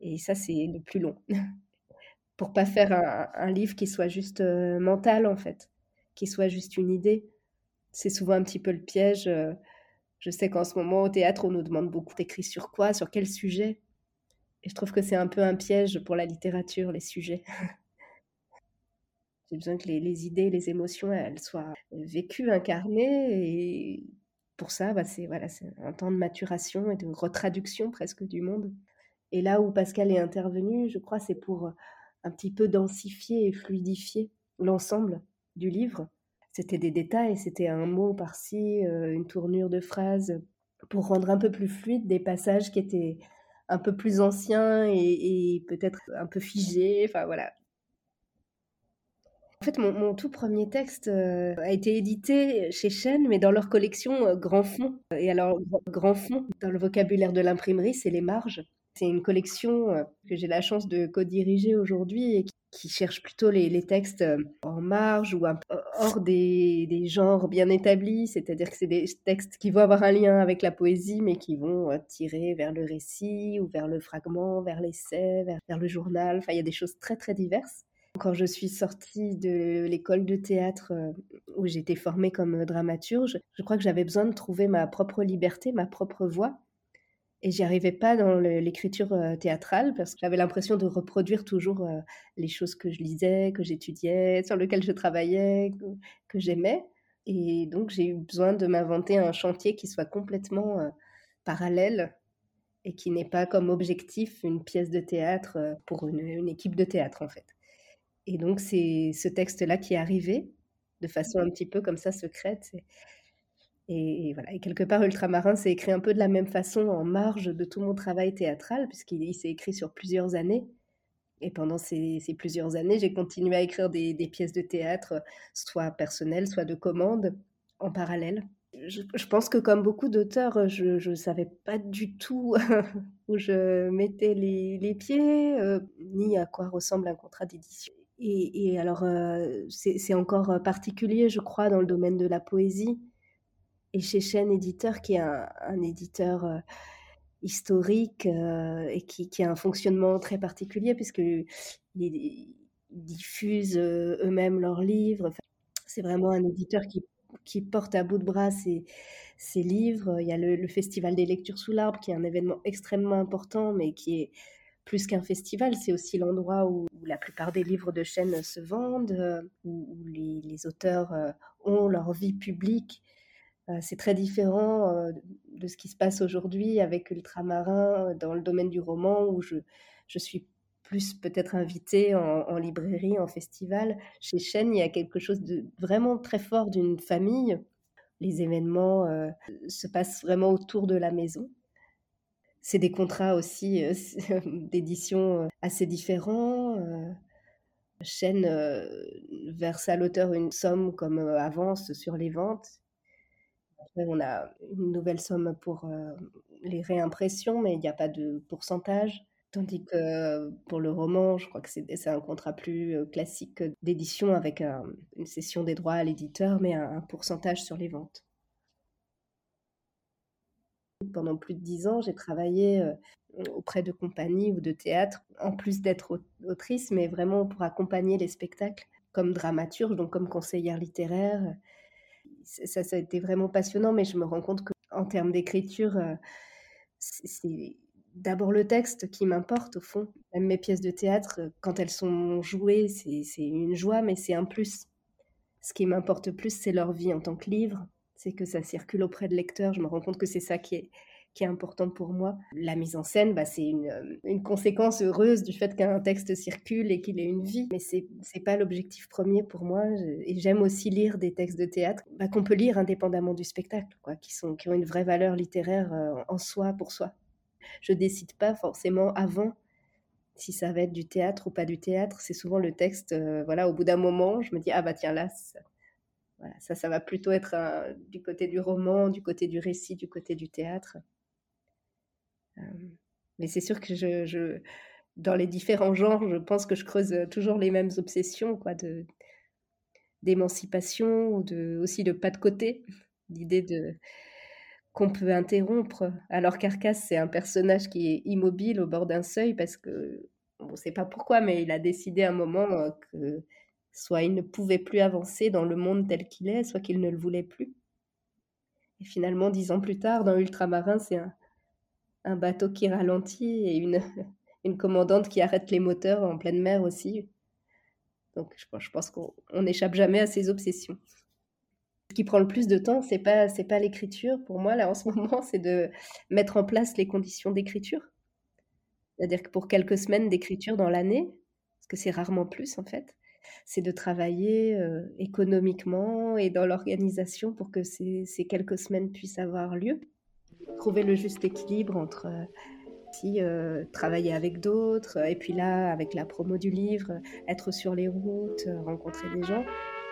[0.02, 1.16] Et ça, c'est le plus long.
[2.38, 2.94] pour pas faire
[3.36, 5.70] un, livre qui soit juste mental, en fait,
[6.16, 7.26] qui soit juste une idée.
[7.92, 9.30] C'est souvent un petit peu le piège.
[10.20, 13.10] Je sais qu'en ce moment, au théâtre, on nous demande beaucoup d'écrire sur quoi, sur
[13.10, 13.80] quel sujet.
[14.64, 17.44] Et je trouve que c'est un peu un piège pour la littérature, les sujets.
[19.50, 23.32] J'ai besoin que les, idées, les émotions, elles soient vécues, incarnées.
[23.32, 24.04] Et
[24.58, 25.48] pour ça, bah, c'est voilà,
[25.82, 28.72] un temps de maturation et de retraduction presque du monde.
[29.32, 31.72] Et là où Pascal est intervenu, je crois, c'est pour
[32.24, 35.22] un petit peu densifier et fluidifier l'ensemble
[35.56, 36.10] du livre.
[36.60, 40.42] C'était des détails, c'était un mot par-ci, euh, une tournure de phrase,
[40.90, 43.18] pour rendre un peu plus fluide des passages qui étaient
[43.70, 47.06] un peu plus anciens et, peut-être un peu figés.
[47.08, 47.54] Enfin voilà,
[49.62, 53.70] en fait, mon, tout premier texte euh, a été édité chez Chêne, mais dans leur
[53.70, 55.00] collection euh, Grand Fond.
[55.16, 58.66] Et alors, Grand Fond, dans le vocabulaire de l'imprimerie, c'est les marges.
[58.96, 63.86] C'est une collection que j'ai la chance de co-diriger aujourd'hui et qui, cherche plutôt les,
[63.86, 64.26] textes
[64.62, 65.46] en marge ou
[66.00, 68.28] hors des, des genres bien établis.
[68.28, 71.56] C'est-à-dire que c'est des textes qui vont avoir un lien avec la poésie, mais qui
[71.56, 76.38] vont tirer vers le récit ou vers le fragment, vers l'essai, vers, vers le journal.
[76.40, 77.86] Enfin, il y a des choses très, très diverses.
[78.18, 81.12] Quand je suis sortie de l'école de théâtre euh,
[81.56, 85.24] où j'étais formée comme euh, dramaturge, je crois que j'avais besoin de trouver ma propre
[85.24, 86.58] liberté, ma propre voix.
[87.42, 91.88] Et j'y arrivais pas dans l'écriture euh, théâtrale parce que j'avais l'impression de reproduire toujours
[92.38, 95.72] les choses que je lisais, que j'étudiais, sur lesquelles je travaillais,
[96.28, 96.86] que, j'aimais.
[97.26, 100.92] Et donc j'ai eu besoin de m'inventer un chantier qui soit complètement
[101.46, 102.16] parallèle
[102.86, 107.22] et qui n'ait pas comme objectif une pièce de théâtre pour une équipe de théâtre
[107.22, 107.46] en fait.
[108.32, 110.52] Et donc, c'est ce texte-là qui est arrivé
[111.02, 112.72] de façon un petit peu comme ça secrète.
[113.92, 114.54] Et, voilà.
[114.54, 117.66] Et quelque part, Ultramarin s'est écrit un peu de la même façon en marge de
[117.66, 120.64] tout mon travail théâtral, puisqu'il s'est écrit sur plusieurs années.
[121.42, 125.24] Et pendant ces, plusieurs années, j'ai continué à écrire des, pièces de théâtre,
[125.56, 127.36] soit personnelles, soit de commande,
[127.80, 128.48] en parallèle.
[128.74, 132.56] Je, pense que comme beaucoup d'auteurs, je ne savais pas du tout
[133.28, 137.94] où je mettais les, pieds, euh, ni à quoi ressemble un contrat d'édition.
[138.20, 143.00] Et, alors, euh, c'est encore particulier, je crois, dans le domaine de la poésie.
[143.94, 146.60] Et chez Chêne Éditeur, qui est un, éditeur euh,
[147.42, 151.46] historique et qui, a un fonctionnement très particulier, puisqu'ils
[152.92, 155.32] diffusent eux-mêmes leurs livres.
[155.86, 156.82] c'est vraiment un éditeur
[157.46, 158.84] qui, porte à bout de bras ses,
[159.56, 160.20] livres.
[160.20, 163.74] Il y a le, Festival des lectures sous l'arbre, qui est un événement extrêmement important,
[163.74, 164.32] mais qui est
[164.90, 169.12] plus qu'un festival, c'est aussi l'endroit où, la plupart des livres de chaîne se vendent,
[169.12, 171.32] euh, où, les, auteurs euh,
[171.64, 173.04] ont leur vie publique.
[173.70, 175.12] Euh, c'est très différent
[175.52, 179.58] de ce qui se passe aujourd'hui avec Ultramarin dans le domaine du roman, où je,
[180.08, 180.48] je suis
[180.84, 183.98] plus peut-être invitée en, librairie, en festival.
[184.22, 187.60] Chez Chêne, il y a quelque chose de vraiment très fort d'une famille.
[188.22, 189.06] Les événements
[189.68, 191.48] se passent vraiment autour de la maison
[192.62, 193.84] c'est des contrats aussi
[194.46, 196.78] d'édition assez différents.
[196.78, 197.12] Euh.
[198.02, 198.48] Chaîne
[199.50, 202.80] verse à l'auteur une somme comme avance sur les ventes.
[203.96, 205.90] On a une nouvelle somme pour
[206.64, 209.26] les réimpressions, mais il n'y a pas de pourcentage.
[209.52, 214.62] Tandis que pour le roman, je crois que c'est un contrat plus classique d'édition avec
[214.62, 218.24] une cession des droits à l'éditeur, mais un pourcentage sur les ventes.
[221.14, 222.94] Pendant plus de dix ans, j'ai travaillé euh,
[223.54, 228.28] auprès de compagnies ou de théâtres, en plus d'être autrice, mais vraiment pour accompagner les
[228.28, 231.56] spectacles comme dramaturge, donc comme conseillère littéraire.
[232.50, 236.16] Ça, a été vraiment passionnant, mais je me rends compte qu'en termes d'écriture, euh,
[236.98, 237.78] c'est
[238.16, 240.08] d'abord le texte qui m'importe au fond.
[240.34, 244.46] Même mes pièces de théâtre, quand elles sont jouées, c'est une joie, mais c'est un
[244.46, 244.88] plus.
[245.62, 247.86] Ce qui m'importe plus, c'est leur vie en tant que livre,
[248.16, 249.74] c'est que ça circule auprès de lecteurs.
[249.74, 250.90] Je me rends compte que c'est ça qui est,
[251.34, 252.38] qui est important pour moi.
[252.54, 256.36] La mise en scène, bah, c'est une, euh, une, conséquence heureuse du fait qu'un texte
[256.36, 258.06] circule et qu'il ait une vie, mais c'est
[258.36, 259.84] n'est pas l'objectif premier pour moi.
[260.26, 263.98] Et j'aime aussi lire des textes de théâtre bah, qu'on peut lire indépendamment du spectacle,
[264.02, 267.14] quoi, qui, ont une vraie valeur littéraire euh, en soi, pour soi.
[267.82, 269.54] Je décide pas forcément avant
[270.36, 272.22] si ça va être du théâtre ou pas du théâtre.
[272.22, 274.94] C'est souvent le texte, euh, voilà, au bout d'un moment, je me dis, ah bah
[274.94, 275.28] tiens, là,
[276.40, 277.56] voilà, ça, ça va plutôt être
[278.10, 280.98] du côté du roman, du côté du récit, du côté du théâtre.
[283.40, 284.60] Mais c'est sûr que je, je,
[285.18, 289.06] dans les différents genres, je pense que je creuse toujours les mêmes obsessions, quoi, de
[290.24, 292.86] d'émancipation ou de aussi de pas de côté,
[293.30, 293.96] l'idée de
[294.94, 296.12] qu'on peut interrompre.
[296.30, 300.28] Alors Carcasse, c'est un personnage qui est immobile au bord d'un seuil parce que
[300.60, 303.44] on ne sait pas pourquoi, mais il a décidé à un moment que
[303.94, 307.10] soit il ne pouvait plus avancer dans le monde tel qu'il est, soit qu'il ne
[307.10, 307.74] le voulait plus.
[309.00, 311.34] Et finalement, dix ans plus tard, dans Ultramarin, c'est un,
[312.26, 313.78] un bateau qui ralentit et
[314.64, 317.30] une, commandante qui arrête les moteurs en pleine mer aussi.
[318.36, 320.98] Donc je, pense qu'on n'échappe jamais à ses obsessions.
[322.10, 324.96] Ce qui prend le plus de temps, c'est pas pas l'écriture pour moi là en
[324.96, 325.90] ce moment, c'est de
[326.30, 328.02] mettre en place les conditions d'écriture.
[329.18, 331.34] C'est-à-dire que pour quelques semaines d'écriture dans l'année,
[331.80, 333.16] parce que c'est rarement plus en fait,
[333.66, 339.40] c'est de travailler euh, économiquement et dans l'organisation pour que ces, ces, quelques semaines puissent
[339.40, 340.00] avoir lieu.
[340.78, 342.46] Trouver le juste équilibre entre euh,
[343.12, 347.12] si, euh, travailler avec d'autres, et puis là, avec la promo du livre,
[347.48, 349.66] être sur les routes, rencontrer des gens,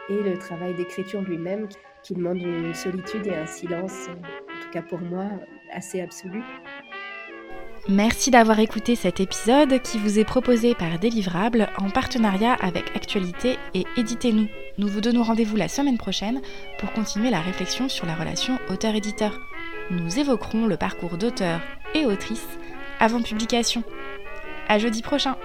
[0.10, 1.68] et le travail d'écriture lui-même
[2.04, 5.30] qui demande une solitude et un silence, en tout cas pour moi,
[5.74, 6.42] assez absolu.
[7.90, 13.58] Merci d'avoir écouté cet épisode qui vous est proposé par Délivrable en partenariat avec Actualité
[13.74, 14.48] et Éditez-nous.
[14.78, 16.42] Nous vous donnons rendez-vous la semaine prochaine
[16.80, 19.40] pour continuer la réflexion sur la relation auteur-éditeur.
[19.90, 21.62] Nous évoquerons le parcours d'auteur
[21.94, 22.46] et autrice
[23.00, 23.84] avant publication.
[24.68, 25.38] À jeudi prochain!